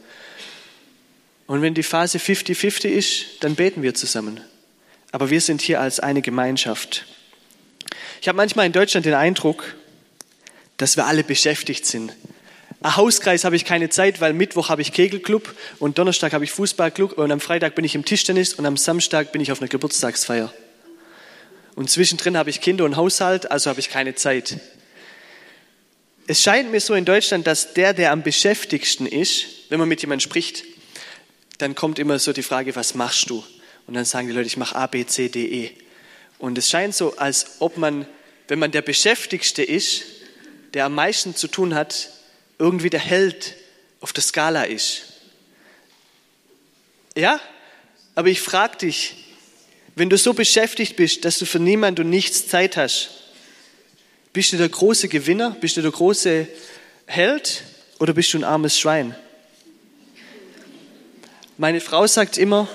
Und 1.47 1.63
wenn 1.63 1.73
die 1.73 1.85
Phase 1.85 2.19
50-50 2.19 2.89
ist, 2.89 3.25
dann 3.41 3.55
beten 3.55 3.81
wir 3.81 3.95
zusammen. 3.95 4.43
Aber 5.11 5.31
wir 5.31 5.41
sind 5.41 5.63
hier 5.63 5.81
als 5.81 6.01
eine 6.01 6.21
Gemeinschaft. 6.21 7.07
Ich 8.21 8.29
habe 8.29 8.37
manchmal 8.37 8.67
in 8.67 8.73
Deutschland 8.73 9.07
den 9.07 9.15
Eindruck, 9.15 9.75
dass 10.77 10.97
wir 10.97 11.07
alle 11.07 11.25
beschäftigt 11.25 11.87
sind. 11.87 12.13
Ein 12.83 12.97
Hauskreis 12.97 13.45
habe 13.45 13.57
ich 13.57 13.65
keine 13.65 13.89
Zeit, 13.89 14.21
weil 14.21 14.33
Mittwoch 14.33 14.69
habe 14.69 14.83
ich 14.83 14.93
Kegelclub 14.93 15.55
und 15.79 15.99
Donnerstag 15.99 16.33
habe 16.33 16.45
ich 16.45 16.53
Fußballclub 16.53 17.17
und 17.19 17.33
am 17.33 17.41
Freitag 17.41 17.75
bin 17.75 17.85
ich 17.85 17.95
im 17.95 18.05
Tischtennis 18.05 18.55
und 18.55 18.67
am 18.67 18.77
Samstag 18.77 19.33
bin 19.33 19.41
ich 19.41 19.51
auf 19.51 19.61
einer 19.61 19.69
Geburtstagsfeier. 19.69 20.53
Und 21.75 21.91
zwischendrin 21.91 22.37
habe 22.37 22.51
ich 22.51 22.61
Kinder 22.61 22.85
und 22.85 22.97
Haushalt, 22.97 23.51
also 23.51 23.71
habe 23.71 23.81
ich 23.81 23.91
keine 23.91 24.15
Zeit. 24.15 24.59
Es 26.27 26.43
scheint 26.43 26.71
mir 26.71 26.81
so 26.81 26.95
in 26.95 27.05
Deutschland, 27.05 27.47
dass 27.47 27.75
der, 27.75 27.93
der 27.93 28.13
am 28.13 28.23
beschäftigsten 28.23 29.07
ist, 29.07 29.47
wenn 29.69 29.79
man 29.79 29.89
mit 29.89 30.01
jemandem 30.01 30.29
spricht, 30.29 30.65
dann 31.59 31.75
kommt 31.75 31.99
immer 31.99 32.19
so 32.19 32.33
die 32.33 32.43
Frage, 32.43 32.77
was 32.77 32.95
machst 32.95 33.31
du? 33.31 33.45
Und 33.87 33.95
dann 33.95 34.05
sagen 34.05 34.27
die 34.29 34.35
Leute, 34.35 34.47
ich 34.47 34.57
mache 34.57 34.77
A, 34.77 34.87
B, 34.87 35.07
C, 35.07 35.29
D, 35.29 35.47
E. 35.47 35.71
Und 36.39 36.59
es 36.59 36.69
scheint 36.69 36.95
so, 36.95 37.17
als 37.17 37.57
ob 37.61 37.79
man, 37.79 38.07
wenn 38.49 38.59
man 38.59 38.71
der 38.71 38.83
Beschäftigste 38.83 39.63
ist, 39.63 40.03
der 40.75 40.87
am 40.87 40.95
meisten 40.95 41.35
zu 41.35 41.49
tun 41.49 41.75
hat, 41.75 42.11
irgendwie 42.59 42.91
der 42.91 43.01
Held 43.01 43.55
auf 44.01 44.13
der 44.13 44.23
Skala 44.23 44.65
ist. 44.65 45.03
Ja? 47.17 47.41
Aber 48.15 48.29
ich 48.29 48.41
frage 48.41 48.79
dich, 48.79 49.17
wenn 49.95 50.11
du 50.11 50.19
so 50.19 50.35
beschäftigt 50.35 50.97
bist, 50.97 51.25
dass 51.25 51.39
du 51.39 51.47
für 51.47 51.59
niemand 51.59 52.01
und 52.01 52.11
nichts 52.11 52.49
Zeit 52.49 52.77
hast, 52.77 53.11
bist 54.33 54.53
du 54.53 54.59
der 54.59 54.69
große 54.69 55.09
Gewinner? 55.09 55.57
Bist 55.61 55.79
du 55.79 55.83
der 55.83 55.91
große 55.91 56.47
Held? 57.07 57.63
Oder 57.99 58.13
bist 58.13 58.35
du 58.35 58.39
ein 58.39 58.45
armes 58.45 58.79
Schwein? 58.79 59.17
Meine 61.57 61.81
Frau 61.81 62.07
sagt 62.07 62.37
immer, 62.37 62.69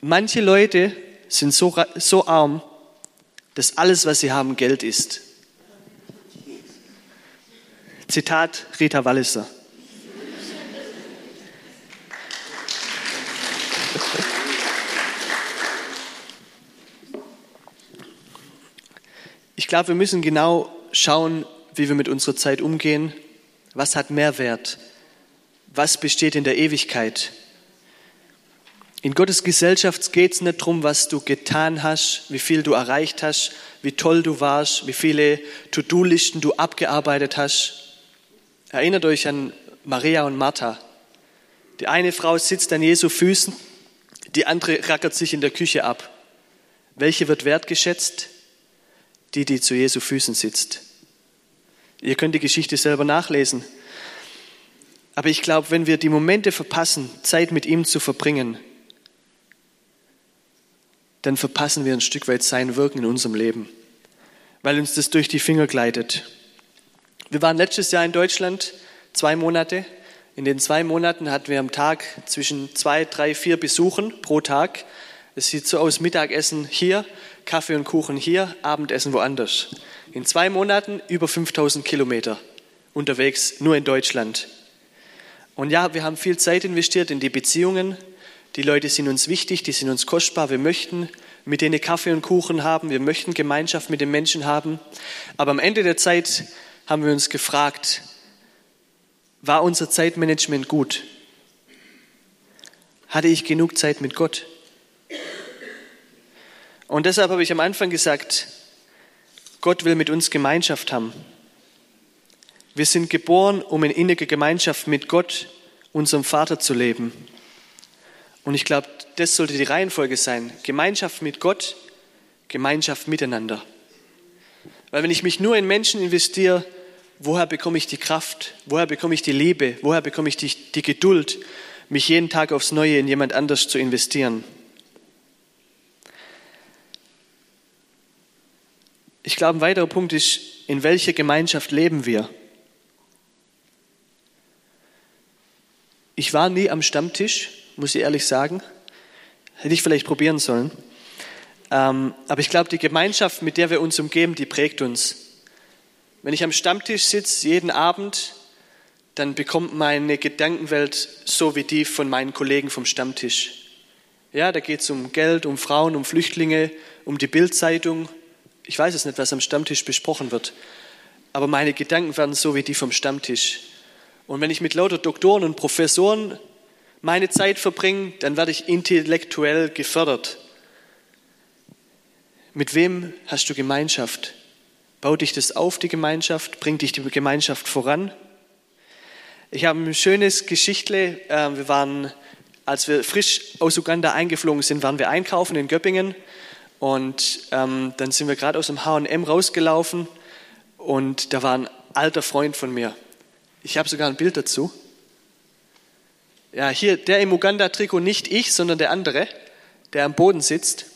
manche 0.00 0.40
Leute 0.40 0.96
sind 1.28 1.52
so, 1.52 1.74
so 1.96 2.26
arm, 2.26 2.62
dass 3.54 3.76
alles, 3.76 4.06
was 4.06 4.20
sie 4.20 4.32
haben, 4.32 4.56
Geld 4.56 4.82
ist. 4.82 5.20
Zitat 8.08 8.66
Rita 8.78 9.04
Walliser. 9.04 9.46
Ich 19.56 19.68
glaube, 19.68 19.88
wir 19.88 19.94
müssen 19.94 20.22
genau 20.22 20.70
schauen, 20.92 21.44
wie 21.74 21.88
wir 21.88 21.94
mit 21.94 22.08
unserer 22.08 22.36
Zeit 22.36 22.60
umgehen. 22.60 23.12
Was 23.74 23.96
hat 23.96 24.10
Mehrwert? 24.10 24.78
was 25.76 25.98
besteht 25.98 26.34
in 26.34 26.44
der 26.44 26.56
Ewigkeit. 26.56 27.32
In 29.02 29.14
Gottes 29.14 29.44
Gesellschaft 29.44 30.12
geht 30.12 30.32
es 30.32 30.40
nicht 30.40 30.60
darum, 30.60 30.82
was 30.82 31.08
du 31.08 31.20
getan 31.20 31.82
hast, 31.82 32.24
wie 32.28 32.38
viel 32.38 32.62
du 32.62 32.72
erreicht 32.72 33.22
hast, 33.22 33.52
wie 33.82 33.92
toll 33.92 34.22
du 34.22 34.40
warst, 34.40 34.86
wie 34.86 34.92
viele 34.92 35.38
To-Do-Listen 35.70 36.40
du 36.40 36.54
abgearbeitet 36.54 37.36
hast. 37.36 37.85
Erinnert 38.76 39.06
euch 39.06 39.26
an 39.26 39.54
Maria 39.86 40.24
und 40.24 40.36
Martha. 40.36 40.78
Die 41.80 41.88
eine 41.88 42.12
Frau 42.12 42.36
sitzt 42.36 42.74
an 42.74 42.82
Jesu 42.82 43.08
Füßen, 43.08 43.54
die 44.34 44.44
andere 44.44 44.86
rackert 44.86 45.14
sich 45.14 45.32
in 45.32 45.40
der 45.40 45.48
Küche 45.48 45.82
ab. 45.82 46.12
Welche 46.94 47.26
wird 47.26 47.46
wertgeschätzt? 47.46 48.28
Die, 49.32 49.46
die 49.46 49.62
zu 49.62 49.74
Jesu 49.74 49.98
Füßen 49.98 50.34
sitzt. 50.34 50.82
Ihr 52.02 52.16
könnt 52.16 52.34
die 52.34 52.38
Geschichte 52.38 52.76
selber 52.76 53.04
nachlesen. 53.04 53.64
Aber 55.14 55.30
ich 55.30 55.40
glaube, 55.40 55.70
wenn 55.70 55.86
wir 55.86 55.96
die 55.96 56.10
Momente 56.10 56.52
verpassen, 56.52 57.08
Zeit 57.22 57.52
mit 57.52 57.64
ihm 57.64 57.86
zu 57.86 57.98
verbringen, 57.98 58.58
dann 61.22 61.38
verpassen 61.38 61.86
wir 61.86 61.94
ein 61.94 62.02
Stück 62.02 62.28
weit 62.28 62.42
sein 62.42 62.76
Wirken 62.76 62.98
in 62.98 63.06
unserem 63.06 63.36
Leben, 63.36 63.70
weil 64.60 64.78
uns 64.78 64.92
das 64.92 65.08
durch 65.08 65.28
die 65.28 65.40
Finger 65.40 65.66
gleitet. 65.66 66.24
Wir 67.28 67.42
waren 67.42 67.56
letztes 67.56 67.90
Jahr 67.90 68.04
in 68.04 68.12
Deutschland, 68.12 68.72
zwei 69.12 69.34
Monate. 69.34 69.84
In 70.36 70.44
den 70.44 70.60
zwei 70.60 70.84
Monaten 70.84 71.28
hatten 71.30 71.48
wir 71.48 71.58
am 71.58 71.72
Tag 71.72 72.04
zwischen 72.26 72.72
zwei, 72.76 73.04
drei, 73.04 73.34
vier 73.34 73.58
Besuchen 73.58 74.22
pro 74.22 74.40
Tag. 74.40 74.84
Es 75.34 75.48
sieht 75.48 75.66
so 75.66 75.80
aus, 75.80 75.98
Mittagessen 75.98 76.68
hier, 76.70 77.04
Kaffee 77.44 77.74
und 77.74 77.82
Kuchen 77.82 78.16
hier, 78.16 78.54
Abendessen 78.62 79.12
woanders. 79.12 79.74
In 80.12 80.24
zwei 80.24 80.50
Monaten 80.50 81.02
über 81.08 81.26
5000 81.26 81.84
Kilometer 81.84 82.38
unterwegs, 82.94 83.60
nur 83.60 83.74
in 83.76 83.82
Deutschland. 83.82 84.46
Und 85.56 85.70
ja, 85.70 85.94
wir 85.94 86.04
haben 86.04 86.16
viel 86.16 86.36
Zeit 86.36 86.64
investiert 86.64 87.10
in 87.10 87.18
die 87.18 87.30
Beziehungen, 87.30 87.96
die 88.54 88.62
Leute 88.62 88.88
sind 88.88 89.08
uns 89.08 89.26
wichtig, 89.28 89.64
die 89.64 89.72
sind 89.72 89.90
uns 89.90 90.06
kostbar. 90.06 90.48
Wir 90.48 90.58
möchten 90.58 91.10
mit 91.44 91.60
denen 91.60 91.78
Kaffee 91.80 92.12
und 92.12 92.22
Kuchen 92.22 92.64
haben. 92.64 92.88
Wir 92.88 93.00
möchten 93.00 93.34
Gemeinschaft 93.34 93.90
mit 93.90 94.00
den 94.00 94.10
Menschen 94.10 94.46
haben. 94.46 94.80
Aber 95.36 95.50
am 95.50 95.58
Ende 95.58 95.82
der 95.82 95.98
Zeit 95.98 96.44
haben 96.86 97.04
wir 97.04 97.12
uns 97.12 97.30
gefragt, 97.30 98.02
war 99.42 99.62
unser 99.62 99.90
Zeitmanagement 99.90 100.68
gut? 100.68 101.02
Hatte 103.08 103.28
ich 103.28 103.44
genug 103.44 103.76
Zeit 103.76 104.00
mit 104.00 104.14
Gott? 104.14 104.46
Und 106.86 107.06
deshalb 107.06 107.30
habe 107.30 107.42
ich 107.42 107.50
am 107.50 107.60
Anfang 107.60 107.90
gesagt, 107.90 108.48
Gott 109.60 109.84
will 109.84 109.96
mit 109.96 110.10
uns 110.10 110.30
Gemeinschaft 110.30 110.92
haben. 110.92 111.12
Wir 112.76 112.86
sind 112.86 113.10
geboren, 113.10 113.62
um 113.62 113.82
in 113.82 113.90
inniger 113.90 114.26
Gemeinschaft 114.26 114.86
mit 114.86 115.08
Gott, 115.08 115.48
unserem 115.92 116.22
Vater, 116.22 116.60
zu 116.60 116.74
leben. 116.74 117.12
Und 118.44 118.54
ich 118.54 118.64
glaube, 118.64 118.86
das 119.16 119.34
sollte 119.34 119.54
die 119.54 119.64
Reihenfolge 119.64 120.16
sein. 120.16 120.52
Gemeinschaft 120.62 121.22
mit 121.22 121.40
Gott, 121.40 121.74
Gemeinschaft 122.48 123.08
miteinander. 123.08 123.64
Weil 124.92 125.02
wenn 125.02 125.10
ich 125.10 125.24
mich 125.24 125.40
nur 125.40 125.56
in 125.56 125.66
Menschen 125.66 126.00
investiere, 126.00 126.64
woher 127.18 127.46
bekomme 127.46 127.78
ich 127.78 127.86
die 127.86 127.96
Kraft? 127.96 128.54
Woher 128.66 128.86
bekomme 128.86 129.14
ich 129.14 129.22
die 129.22 129.32
Liebe? 129.32 129.78
Woher 129.82 130.00
bekomme 130.00 130.28
ich 130.28 130.36
die, 130.36 130.52
die 130.74 130.82
Geduld, 130.82 131.38
mich 131.88 132.08
jeden 132.08 132.28
Tag 132.28 132.52
aufs 132.52 132.72
Neue 132.72 132.98
in 132.98 133.08
jemand 133.08 133.32
anders 133.32 133.68
zu 133.68 133.78
investieren? 133.78 134.44
Ich 139.22 139.36
glaube, 139.36 139.58
ein 139.58 139.60
weiterer 139.60 139.86
Punkt 139.86 140.12
ist, 140.12 140.40
in 140.68 140.82
welcher 140.82 141.12
Gemeinschaft 141.12 141.72
leben 141.72 142.06
wir? 142.06 142.28
Ich 146.14 146.32
war 146.32 146.48
nie 146.48 146.70
am 146.70 146.80
Stammtisch, 146.80 147.50
muss 147.76 147.94
ich 147.94 148.02
ehrlich 148.02 148.26
sagen. 148.26 148.62
Hätte 149.56 149.74
ich 149.74 149.82
vielleicht 149.82 150.06
probieren 150.06 150.38
sollen. 150.38 150.70
Ähm, 151.70 152.14
aber 152.28 152.40
ich 152.40 152.50
glaube, 152.50 152.70
die 152.70 152.78
Gemeinschaft, 152.78 153.42
mit 153.42 153.56
der 153.56 153.70
wir 153.70 153.80
uns 153.80 153.98
umgeben, 153.98 154.34
die 154.34 154.46
prägt 154.46 154.80
uns. 154.80 155.25
Wenn 156.26 156.34
ich 156.34 156.42
am 156.42 156.50
Stammtisch 156.50 157.04
sitze, 157.04 157.46
jeden 157.46 157.70
Abend, 157.70 158.34
dann 159.14 159.36
bekommt 159.36 159.76
meine 159.76 160.18
Gedankenwelt 160.18 161.08
so 161.24 161.54
wie 161.54 161.62
die 161.62 161.84
von 161.84 162.08
meinen 162.08 162.34
Kollegen 162.34 162.68
vom 162.68 162.84
Stammtisch. 162.84 163.68
Ja, 164.32 164.50
da 164.50 164.58
geht 164.58 164.80
es 164.80 164.90
um 164.90 165.12
Geld, 165.12 165.46
um 165.46 165.56
Frauen, 165.56 165.94
um 165.94 166.04
Flüchtlinge, 166.04 166.72
um 167.04 167.16
die 167.16 167.28
Bildzeitung. 167.28 168.08
Ich 168.64 168.76
weiß 168.76 168.96
es 168.96 169.04
nicht, 169.04 169.18
was 169.18 169.32
am 169.32 169.40
Stammtisch 169.40 169.84
besprochen 169.84 170.32
wird. 170.32 170.52
Aber 171.32 171.46
meine 171.46 171.74
Gedanken 171.74 172.16
werden 172.16 172.34
so 172.34 172.56
wie 172.56 172.64
die 172.64 172.74
vom 172.74 172.90
Stammtisch. 172.90 173.60
Und 174.26 174.40
wenn 174.40 174.50
ich 174.50 174.60
mit 174.60 174.74
lauter 174.74 174.98
Doktoren 174.98 175.44
und 175.44 175.54
Professoren 175.54 176.40
meine 177.02 177.28
Zeit 177.28 177.60
verbringe, 177.60 178.14
dann 178.18 178.36
werde 178.36 178.50
ich 178.50 178.68
intellektuell 178.68 179.68
gefördert. 179.68 180.38
Mit 182.52 182.74
wem 182.74 183.12
hast 183.28 183.48
du 183.48 183.54
Gemeinschaft? 183.54 184.34
Baut 185.06 185.20
dich 185.20 185.32
das 185.32 185.54
auf, 185.54 185.78
die 185.78 185.86
Gemeinschaft? 185.86 186.58
Bringt 186.58 186.82
dich 186.82 186.90
die 186.90 187.00
Gemeinschaft 187.00 187.68
voran? 187.68 188.12
Ich 189.52 189.64
habe 189.64 189.78
ein 189.78 189.94
schönes 189.94 190.46
Geschichtle. 190.46 191.20
Ähm, 191.28 191.56
wir 191.56 191.68
waren, 191.68 192.12
als 192.64 192.88
wir 192.88 193.04
frisch 193.04 193.52
aus 193.60 193.78
Uganda 193.78 194.14
eingeflogen 194.14 194.62
sind, 194.62 194.82
waren 194.82 194.98
wir 194.98 195.08
einkaufen 195.08 195.54
in 195.54 195.68
Göppingen. 195.68 196.16
Und 196.80 197.42
ähm, 197.52 197.94
dann 197.98 198.10
sind 198.10 198.26
wir 198.26 198.34
gerade 198.34 198.58
aus 198.58 198.66
dem 198.66 198.84
H&M 198.84 199.22
rausgelaufen 199.22 200.08
und 200.76 201.32
da 201.32 201.40
war 201.44 201.56
ein 201.56 201.70
alter 201.94 202.22
Freund 202.22 202.56
von 202.56 202.74
mir. 202.74 202.92
Ich 203.62 203.78
habe 203.78 203.88
sogar 203.88 204.08
ein 204.08 204.16
Bild 204.16 204.36
dazu. 204.36 204.72
Ja, 206.50 206.68
hier 206.70 206.96
der 206.96 207.20
im 207.20 207.32
Uganda-Trikot, 207.32 208.00
nicht 208.00 208.26
ich, 208.26 208.52
sondern 208.52 208.78
der 208.78 208.90
andere, 208.90 209.28
der 209.92 210.04
am 210.04 210.14
Boden 210.14 210.40
sitzt. 210.40 210.86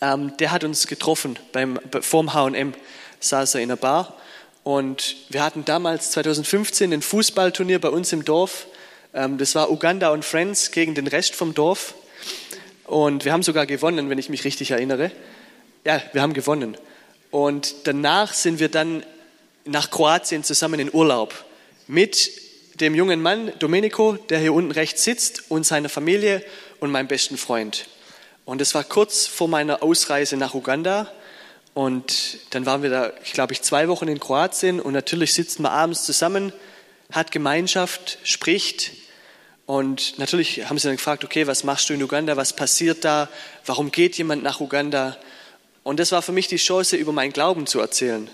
Ähm, 0.00 0.36
der 0.36 0.52
hat 0.52 0.62
uns 0.62 0.86
getroffen 0.86 1.36
beim, 1.50 1.80
vorm 2.02 2.32
H&M, 2.32 2.72
saß 3.20 3.56
er 3.56 3.60
in 3.60 3.68
der 3.68 3.76
Bar. 3.76 4.16
Und 4.64 5.16
wir 5.28 5.42
hatten 5.42 5.64
damals 5.64 6.10
2015 6.10 6.92
ein 6.92 7.02
Fußballturnier 7.02 7.80
bei 7.80 7.88
uns 7.88 8.12
im 8.12 8.24
Dorf. 8.24 8.66
Ähm, 9.14 9.38
das 9.38 9.54
war 9.54 9.70
Uganda 9.70 10.10
und 10.10 10.24
Friends 10.24 10.70
gegen 10.70 10.94
den 10.94 11.06
Rest 11.06 11.34
vom 11.34 11.54
Dorf. 11.54 11.94
Und 12.84 13.24
wir 13.24 13.32
haben 13.32 13.42
sogar 13.42 13.66
gewonnen, 13.66 14.10
wenn 14.10 14.18
ich 14.18 14.28
mich 14.28 14.44
richtig 14.44 14.70
erinnere. 14.70 15.10
Ja, 15.84 16.02
wir 16.12 16.22
haben 16.22 16.34
gewonnen. 16.34 16.76
Und 17.30 17.74
danach 17.84 18.34
sind 18.34 18.60
wir 18.60 18.68
dann 18.68 19.04
nach 19.64 19.90
Kroatien 19.90 20.44
zusammen 20.44 20.80
in 20.80 20.92
Urlaub 20.92 21.34
mit 21.86 22.30
dem 22.80 22.94
jungen 22.94 23.22
Mann 23.22 23.52
Domenico, 23.58 24.14
der 24.14 24.38
hier 24.38 24.52
unten 24.52 24.70
rechts 24.70 25.04
sitzt, 25.04 25.50
und 25.50 25.64
seiner 25.64 25.88
Familie 25.88 26.44
und 26.80 26.90
meinem 26.90 27.08
besten 27.08 27.36
Freund. 27.36 27.86
Und 28.44 28.60
es 28.60 28.74
war 28.74 28.84
kurz 28.84 29.26
vor 29.26 29.48
meiner 29.48 29.82
Ausreise 29.82 30.36
nach 30.36 30.54
Uganda. 30.54 31.10
Und 31.76 32.38
dann 32.48 32.64
waren 32.64 32.82
wir 32.82 32.88
da, 32.88 33.12
ich 33.22 33.34
glaube, 33.34 33.52
ich 33.52 33.60
zwei 33.60 33.86
Wochen 33.88 34.08
in 34.08 34.18
Kroatien. 34.18 34.80
Und 34.80 34.94
natürlich 34.94 35.34
sitzt 35.34 35.60
man 35.60 35.72
abends 35.72 36.06
zusammen, 36.06 36.54
hat 37.12 37.32
Gemeinschaft, 37.32 38.16
spricht. 38.24 38.92
Und 39.66 40.18
natürlich 40.18 40.70
haben 40.70 40.78
sie 40.78 40.88
dann 40.88 40.96
gefragt, 40.96 41.22
okay, 41.22 41.46
was 41.46 41.64
machst 41.64 41.90
du 41.90 41.92
in 41.92 42.02
Uganda? 42.02 42.38
Was 42.38 42.56
passiert 42.56 43.04
da? 43.04 43.28
Warum 43.66 43.92
geht 43.92 44.16
jemand 44.16 44.42
nach 44.42 44.60
Uganda? 44.60 45.18
Und 45.82 46.00
das 46.00 46.12
war 46.12 46.22
für 46.22 46.32
mich 46.32 46.48
die 46.48 46.56
Chance, 46.56 46.96
über 46.96 47.12
meinen 47.12 47.34
Glauben 47.34 47.66
zu 47.66 47.78
erzählen. 47.78 48.30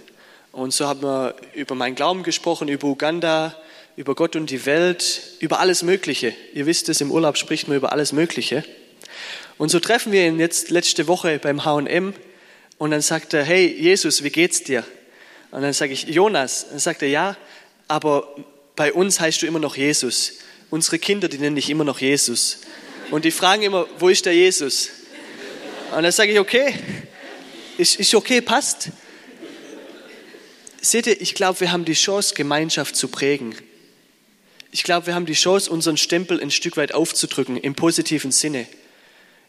Und 0.53 0.73
so 0.73 0.87
haben 0.87 1.03
wir 1.03 1.35
über 1.53 1.75
meinen 1.75 1.97
Glauben 1.97 2.23
gesprochen, 2.23 2.69
über 2.69 2.87
Uganda, 2.87 3.57
über 3.97 4.15
Gott 4.15 4.37
und 4.37 4.51
die 4.51 4.67
Welt, 4.67 5.21
über 5.41 5.59
alles 5.59 5.83
Mögliche. 5.83 6.33
Ihr 6.55 6.67
wisst 6.67 6.89
es, 6.89 7.01
im 7.01 7.11
Urlaub 7.11 7.37
spricht 7.37 7.67
man 7.67 7.77
über 7.77 7.91
alles 7.91 8.13
Mögliche. 8.13 8.63
Und 9.59 9.71
so 9.71 9.81
treffen 9.81 10.13
wir 10.13 10.29
ihn 10.29 10.39
jetzt 10.39 10.71
letzte 10.71 11.09
Woche 11.09 11.41
beim 11.41 11.65
H&M 11.65 12.15
und 12.83 12.91
dann 12.91 13.01
sagt 13.01 13.33
er, 13.33 13.45
hey 13.45 13.65
Jesus, 13.79 14.25
wie 14.25 14.31
geht's 14.31 14.65
dir? 14.65 14.85
Und 15.53 15.63
dann 15.63 15.73
sage 15.73 15.93
ich, 15.93 16.03
Jonas. 16.03 16.67
Dann 16.69 16.81
sagt 16.81 17.03
er, 17.03 17.09
ja, 17.09 17.37
aber 17.87 18.35
bei 18.75 18.93
uns 18.93 19.21
heißt 19.21 19.41
du 19.41 19.47
immer 19.47 19.61
noch 19.61 19.77
Jesus. 19.77 20.39
Unsere 20.69 20.99
Kinder, 20.99 21.29
die 21.29 21.39
nennen 21.39 21.55
dich 21.55 21.71
immer 21.71 21.85
noch 21.85 22.01
Jesus. 22.01 22.63
Und 23.13 23.25
die 23.25 23.31
fragen 23.31 23.63
immer, 23.63 23.87
wo 24.01 24.09
ist 24.09 24.27
der 24.27 24.35
Jesus? 24.35 24.89
Und 25.95 26.03
dann 26.03 26.11
sage 26.11 26.33
ich, 26.33 26.41
okay, 26.41 26.75
ist, 27.79 28.01
ist 28.01 28.17
okay, 28.17 28.41
passt. 28.41 28.89
Seht 30.81 31.07
ihr, 31.07 31.21
ich 31.21 31.37
glaube, 31.37 31.61
wir 31.61 31.71
haben 31.71 31.85
die 31.85 31.93
Chance, 31.93 32.35
Gemeinschaft 32.35 32.97
zu 32.97 33.07
prägen. 33.07 33.55
Ich 34.73 34.83
glaube, 34.83 35.07
wir 35.07 35.15
haben 35.15 35.27
die 35.27 35.35
Chance, 35.35 35.71
unseren 35.71 35.99
Stempel 35.99 36.41
ein 36.43 36.51
Stück 36.51 36.77
weit 36.77 36.95
aufzudrücken, 36.95 37.59
im 37.59 37.77
positiven 37.77 38.33
Sinne. 38.33 38.67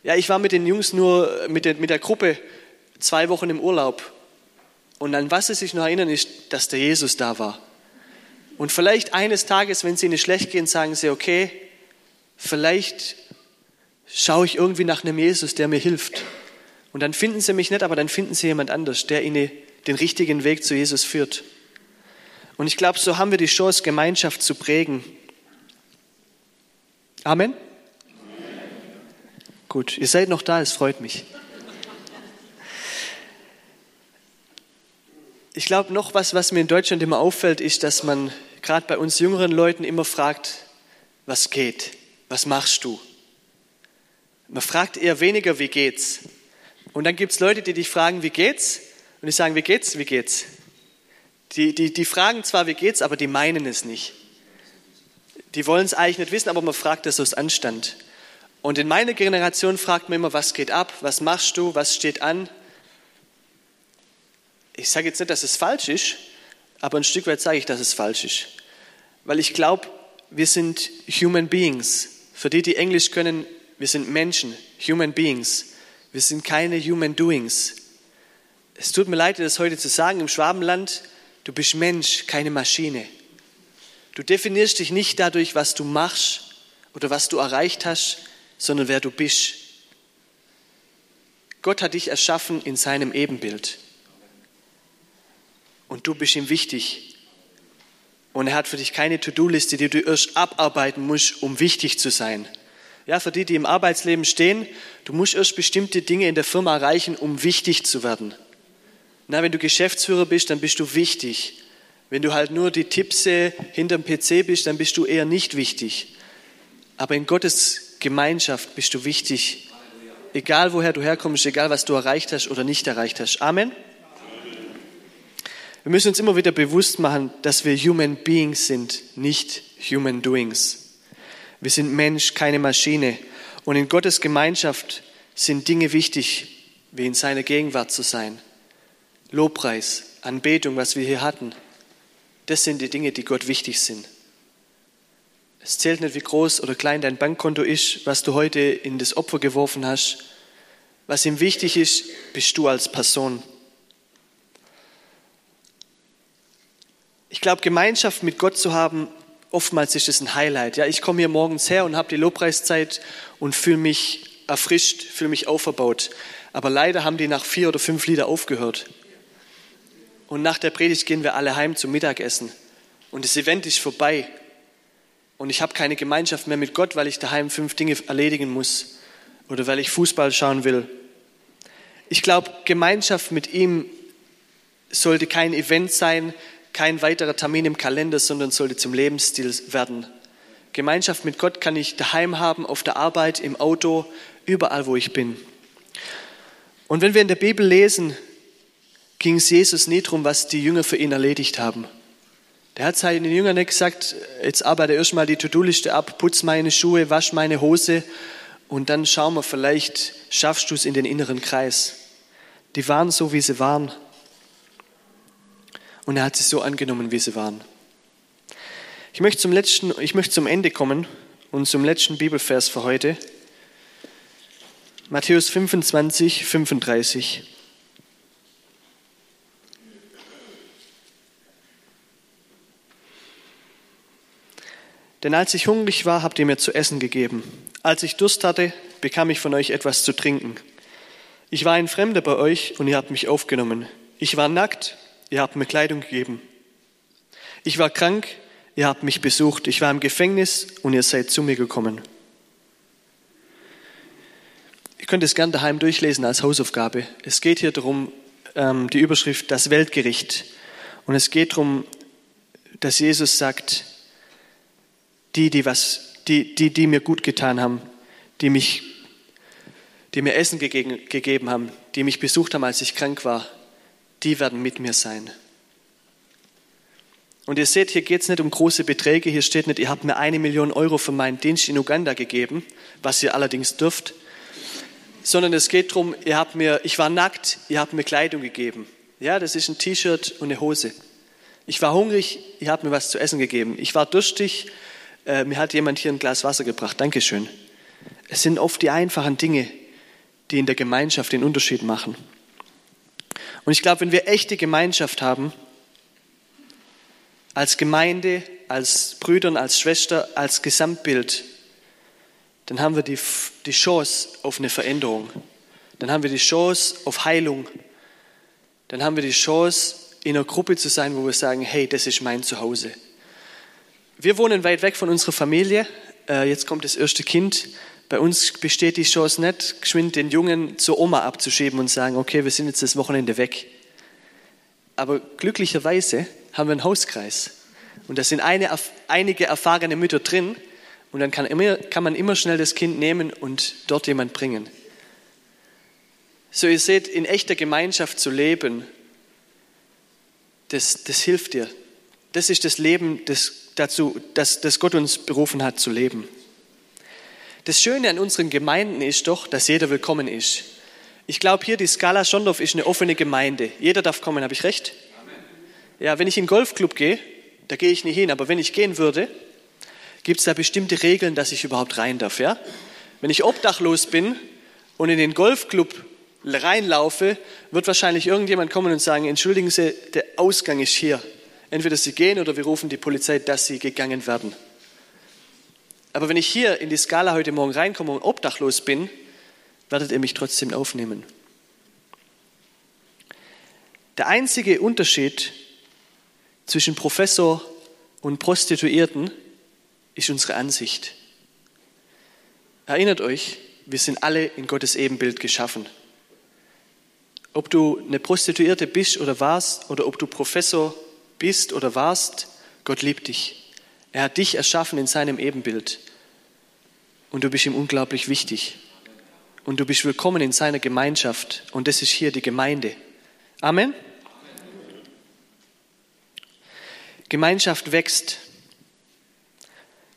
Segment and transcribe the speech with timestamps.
[0.03, 2.37] Ja, ich war mit den Jungs nur, mit der, mit der Gruppe
[3.03, 4.11] zwei Wochen im Urlaub.
[4.99, 7.59] Und an was sie sich noch erinnern, ist, dass der Jesus da war.
[8.57, 11.51] Und vielleicht eines Tages, wenn es ihnen schlecht geht, sagen sie, okay,
[12.37, 13.15] vielleicht
[14.07, 16.23] schaue ich irgendwie nach einem Jesus, der mir hilft.
[16.93, 19.51] Und dann finden sie mich nicht, aber dann finden sie jemand anders, der ihnen
[19.87, 21.43] den richtigen Weg zu Jesus führt.
[22.57, 25.03] Und ich glaube, so haben wir die Chance, Gemeinschaft zu prägen.
[27.23, 27.53] Amen?
[27.53, 27.63] Amen?
[29.67, 31.25] Gut, ihr seid noch da, es freut mich.
[35.55, 38.97] Ich glaube, noch was, was mir in Deutschland immer auffällt, ist, dass man gerade bei
[38.97, 40.65] uns jüngeren Leuten immer fragt,
[41.27, 41.91] was geht?
[42.27, 42.99] Was machst du?
[44.47, 46.21] Man fragt eher weniger, wie geht's?
[46.91, 48.79] Und dann gibt es Leute, die dich fragen, wie geht's?
[49.21, 49.99] Und die sagen, wie geht's?
[49.99, 50.45] Wie geht's?
[51.51, 54.13] Die, die, die fragen zwar, wie geht's, aber die meinen es nicht.
[55.53, 57.97] Die wollen es eigentlich nicht wissen, aber man fragt das aus Anstand.
[58.63, 60.91] Und in meiner Generation fragt man immer, was geht ab?
[61.01, 61.75] Was machst du?
[61.75, 62.49] Was steht an?
[64.75, 66.15] Ich sage jetzt nicht, dass es falsch ist,
[66.81, 68.47] aber ein Stück weit sage ich, dass es falsch ist.
[69.23, 69.87] Weil ich glaube,
[70.31, 70.89] wir sind
[71.21, 72.09] Human Beings.
[72.33, 73.45] Für die, die Englisch können,
[73.77, 74.57] wir sind Menschen,
[74.87, 75.73] Human Beings.
[76.11, 77.75] Wir sind keine Human Doings.
[78.75, 81.03] Es tut mir leid, das heute zu sagen, im Schwabenland,
[81.43, 83.07] du bist Mensch, keine Maschine.
[84.15, 86.55] Du definierst dich nicht dadurch, was du machst
[86.93, 88.19] oder was du erreicht hast,
[88.57, 89.55] sondern wer du bist.
[91.61, 93.79] Gott hat dich erschaffen in seinem Ebenbild.
[95.93, 97.13] Und du bist ihm wichtig.
[98.33, 102.09] Und er hat für dich keine To-Do-Liste, die du erst abarbeiten musst, um wichtig zu
[102.09, 102.47] sein.
[103.05, 104.65] Ja, für die, die im Arbeitsleben stehen,
[105.05, 108.33] du musst erst bestimmte Dinge in der Firma erreichen, um wichtig zu werden.
[109.27, 111.61] Na, wenn du Geschäftsführer bist, dann bist du wichtig.
[112.09, 116.15] Wenn du halt nur die Tippse hinterm PC bist, dann bist du eher nicht wichtig.
[116.97, 119.69] Aber in Gottes Gemeinschaft bist du wichtig.
[120.33, 123.43] Egal woher du herkommst, egal was du erreicht hast oder nicht erreicht hast.
[123.43, 123.71] Amen.
[125.83, 130.93] Wir müssen uns immer wieder bewusst machen, dass wir Human Beings sind, nicht Human Doings.
[131.59, 133.17] Wir sind Mensch, keine Maschine.
[133.65, 135.03] Und in Gottes Gemeinschaft
[135.35, 138.39] sind Dinge wichtig, wie in seiner Gegenwart zu sein.
[139.31, 141.53] Lobpreis, Anbetung, was wir hier hatten.
[142.45, 144.07] Das sind die Dinge, die Gott wichtig sind.
[145.59, 149.17] Es zählt nicht, wie groß oder klein dein Bankkonto ist, was du heute in das
[149.17, 150.23] Opfer geworfen hast.
[151.07, 153.43] Was ihm wichtig ist, bist du als Person.
[157.33, 159.07] Ich glaube, Gemeinschaft mit Gott zu haben,
[159.49, 160.77] oftmals ist es ein Highlight.
[160.77, 163.01] Ja, ich komme hier morgens her und habe die Lobpreiszeit
[163.39, 166.11] und fühle mich erfrischt, fühle mich auferbaut.
[166.53, 168.85] Aber leider haben die nach vier oder fünf Lieder aufgehört.
[170.27, 172.51] Und nach der Predigt gehen wir alle heim zum Mittagessen.
[173.09, 174.27] Und das Event ist vorbei.
[175.39, 178.99] Und ich habe keine Gemeinschaft mehr mit Gott, weil ich daheim fünf Dinge erledigen muss.
[179.49, 180.87] Oder weil ich Fußball schauen will.
[182.09, 183.87] Ich glaube, Gemeinschaft mit ihm
[184.91, 186.35] sollte kein Event sein,
[186.73, 190.05] kein weiterer Termin im Kalender, sondern sollte zum Lebensstil werden.
[190.73, 194.05] Gemeinschaft mit Gott kann ich daheim haben, auf der Arbeit, im Auto,
[194.45, 195.37] überall, wo ich bin.
[196.87, 198.17] Und wenn wir in der Bibel lesen,
[199.19, 201.85] ging es Jesus nie darum, was die Jünger für ihn erledigt haben.
[202.75, 207.09] Der hat seinen Jüngern nicht gesagt, jetzt arbeite erstmal die To-Do-Liste ab, putz meine Schuhe,
[207.09, 208.03] wasch meine Hose
[208.67, 211.93] und dann schauen wir, vielleicht schaffst du es in den inneren Kreis.
[212.75, 213.91] Die waren so, wie sie waren.
[216.05, 217.61] Und er hat sie so angenommen, wie sie waren.
[219.13, 221.07] Ich möchte zum, letzten, ich möchte zum Ende kommen
[221.51, 223.15] und zum letzten Bibelvers für heute.
[225.09, 227.43] Matthäus 25, 35.
[235.21, 237.43] Denn als ich hungrig war, habt ihr mir zu essen gegeben.
[237.81, 240.55] Als ich Durst hatte, bekam ich von euch etwas zu trinken.
[241.49, 243.87] Ich war ein Fremder bei euch und ihr habt mich aufgenommen.
[244.17, 244.97] Ich war nackt
[245.33, 246.39] ihr habt mir Kleidung gegeben.
[247.63, 248.27] Ich war krank,
[248.75, 249.67] ihr habt mich besucht.
[249.67, 252.01] Ich war im Gefängnis und ihr seid zu mir gekommen.
[254.99, 257.07] Ihr könnt es gern daheim durchlesen als Hausaufgabe.
[257.23, 258.11] Es geht hier darum,
[258.53, 260.45] ähm, die Überschrift das Weltgericht.
[261.07, 261.83] Und es geht darum,
[262.79, 263.85] dass Jesus sagt,
[265.35, 267.81] die, die, was, die, die, die mir gut getan haben,
[268.41, 268.83] die, mich,
[270.13, 273.47] die mir Essen gegeben, gegeben haben, die mich besucht haben, als ich krank war,
[274.23, 275.29] die werden mit mir sein.
[277.45, 279.29] Und ihr seht, hier geht es nicht um große Beträge.
[279.29, 282.65] Hier steht nicht, ihr habt mir eine Million Euro für meinen Dienst in Uganda gegeben,
[283.01, 284.13] was ihr allerdings dürft,
[285.23, 288.87] sondern es geht darum, ihr habt mir, ich war nackt, ihr habt mir Kleidung gegeben.
[289.19, 290.93] Ja, das ist ein T-Shirt und eine Hose.
[291.65, 293.75] Ich war hungrig, ihr habt mir was zu essen gegeben.
[293.77, 294.67] Ich war durstig,
[295.25, 296.99] äh, mir hat jemand hier ein Glas Wasser gebracht.
[296.99, 297.47] Dankeschön.
[298.27, 299.67] Es sind oft die einfachen Dinge,
[300.51, 302.15] die in der Gemeinschaft den Unterschied machen.
[303.65, 305.53] Und ich glaube, wenn wir echte Gemeinschaft haben,
[307.53, 311.43] als Gemeinde, als Brüdern, als Schwester, als Gesamtbild,
[312.65, 313.19] dann haben wir die,
[313.65, 315.29] die Chance auf eine Veränderung.
[315.99, 317.67] Dann haben wir die Chance auf Heilung.
[318.87, 322.07] Dann haben wir die Chance, in einer Gruppe zu sein, wo wir sagen, hey, das
[322.07, 322.91] ist mein Zuhause.
[324.17, 325.85] Wir wohnen weit weg von unserer Familie.
[326.29, 327.67] Äh, jetzt kommt das erste Kind.
[328.09, 332.43] Bei uns besteht die Chance nicht, geschwind den Jungen zur Oma abzuschieben und sagen, okay,
[332.43, 333.67] wir sind jetzt das Wochenende weg.
[334.95, 337.51] Aber glücklicherweise haben wir einen Hauskreis.
[338.07, 338.69] Und da sind eine,
[339.07, 340.55] einige erfahrene Mütter drin.
[341.11, 344.69] Und dann kann, immer, kann man immer schnell das Kind nehmen und dort jemand bringen.
[346.51, 348.85] So, ihr seht, in echter Gemeinschaft zu leben,
[350.69, 351.67] das, das hilft dir.
[352.31, 356.27] Das ist das Leben, das, dazu, das, das Gott uns berufen hat zu leben.
[357.65, 360.65] Das Schöne an unseren Gemeinden ist doch, dass jeder willkommen ist.
[361.27, 363.71] Ich glaube, hier die Skala Schondorf ist eine offene Gemeinde.
[363.79, 364.91] Jeder darf kommen, habe ich recht?
[365.21, 365.33] Amen.
[366.01, 367.19] Ja, wenn ich in den Golfclub gehe,
[367.69, 369.29] da gehe ich nicht hin, aber wenn ich gehen würde,
[370.23, 372.41] gibt es da bestimmte Regeln, dass ich überhaupt rein darf.
[372.41, 372.59] Ja?
[373.21, 374.35] Wenn ich obdachlos bin
[374.97, 376.03] und in den Golfclub
[376.43, 377.37] reinlaufe,
[377.71, 381.23] wird wahrscheinlich irgendjemand kommen und sagen, entschuldigen Sie, der Ausgang ist hier.
[381.69, 384.53] Entweder Sie gehen oder wir rufen die Polizei, dass Sie gegangen werden.
[386.13, 389.09] Aber wenn ich hier in die Skala heute Morgen reinkomme und obdachlos bin,
[389.89, 391.23] werdet ihr mich trotzdem aufnehmen.
[394.17, 395.53] Der einzige Unterschied
[396.67, 397.65] zwischen Professor
[398.21, 399.31] und Prostituierten
[400.13, 401.15] ist unsere Ansicht.
[402.85, 405.87] Erinnert euch, wir sind alle in Gottes Ebenbild geschaffen.
[407.53, 410.95] Ob du eine Prostituierte bist oder warst, oder ob du Professor
[411.39, 412.47] bist oder warst,
[412.83, 413.62] Gott liebt dich.
[414.13, 415.99] Er hat dich erschaffen in seinem Ebenbild.
[417.31, 418.77] Und du bist ihm unglaublich wichtig.
[419.65, 421.63] Und du bist willkommen in seiner Gemeinschaft.
[421.71, 422.95] Und das ist hier die Gemeinde.
[423.59, 423.95] Amen.
[427.27, 428.37] Gemeinschaft wächst.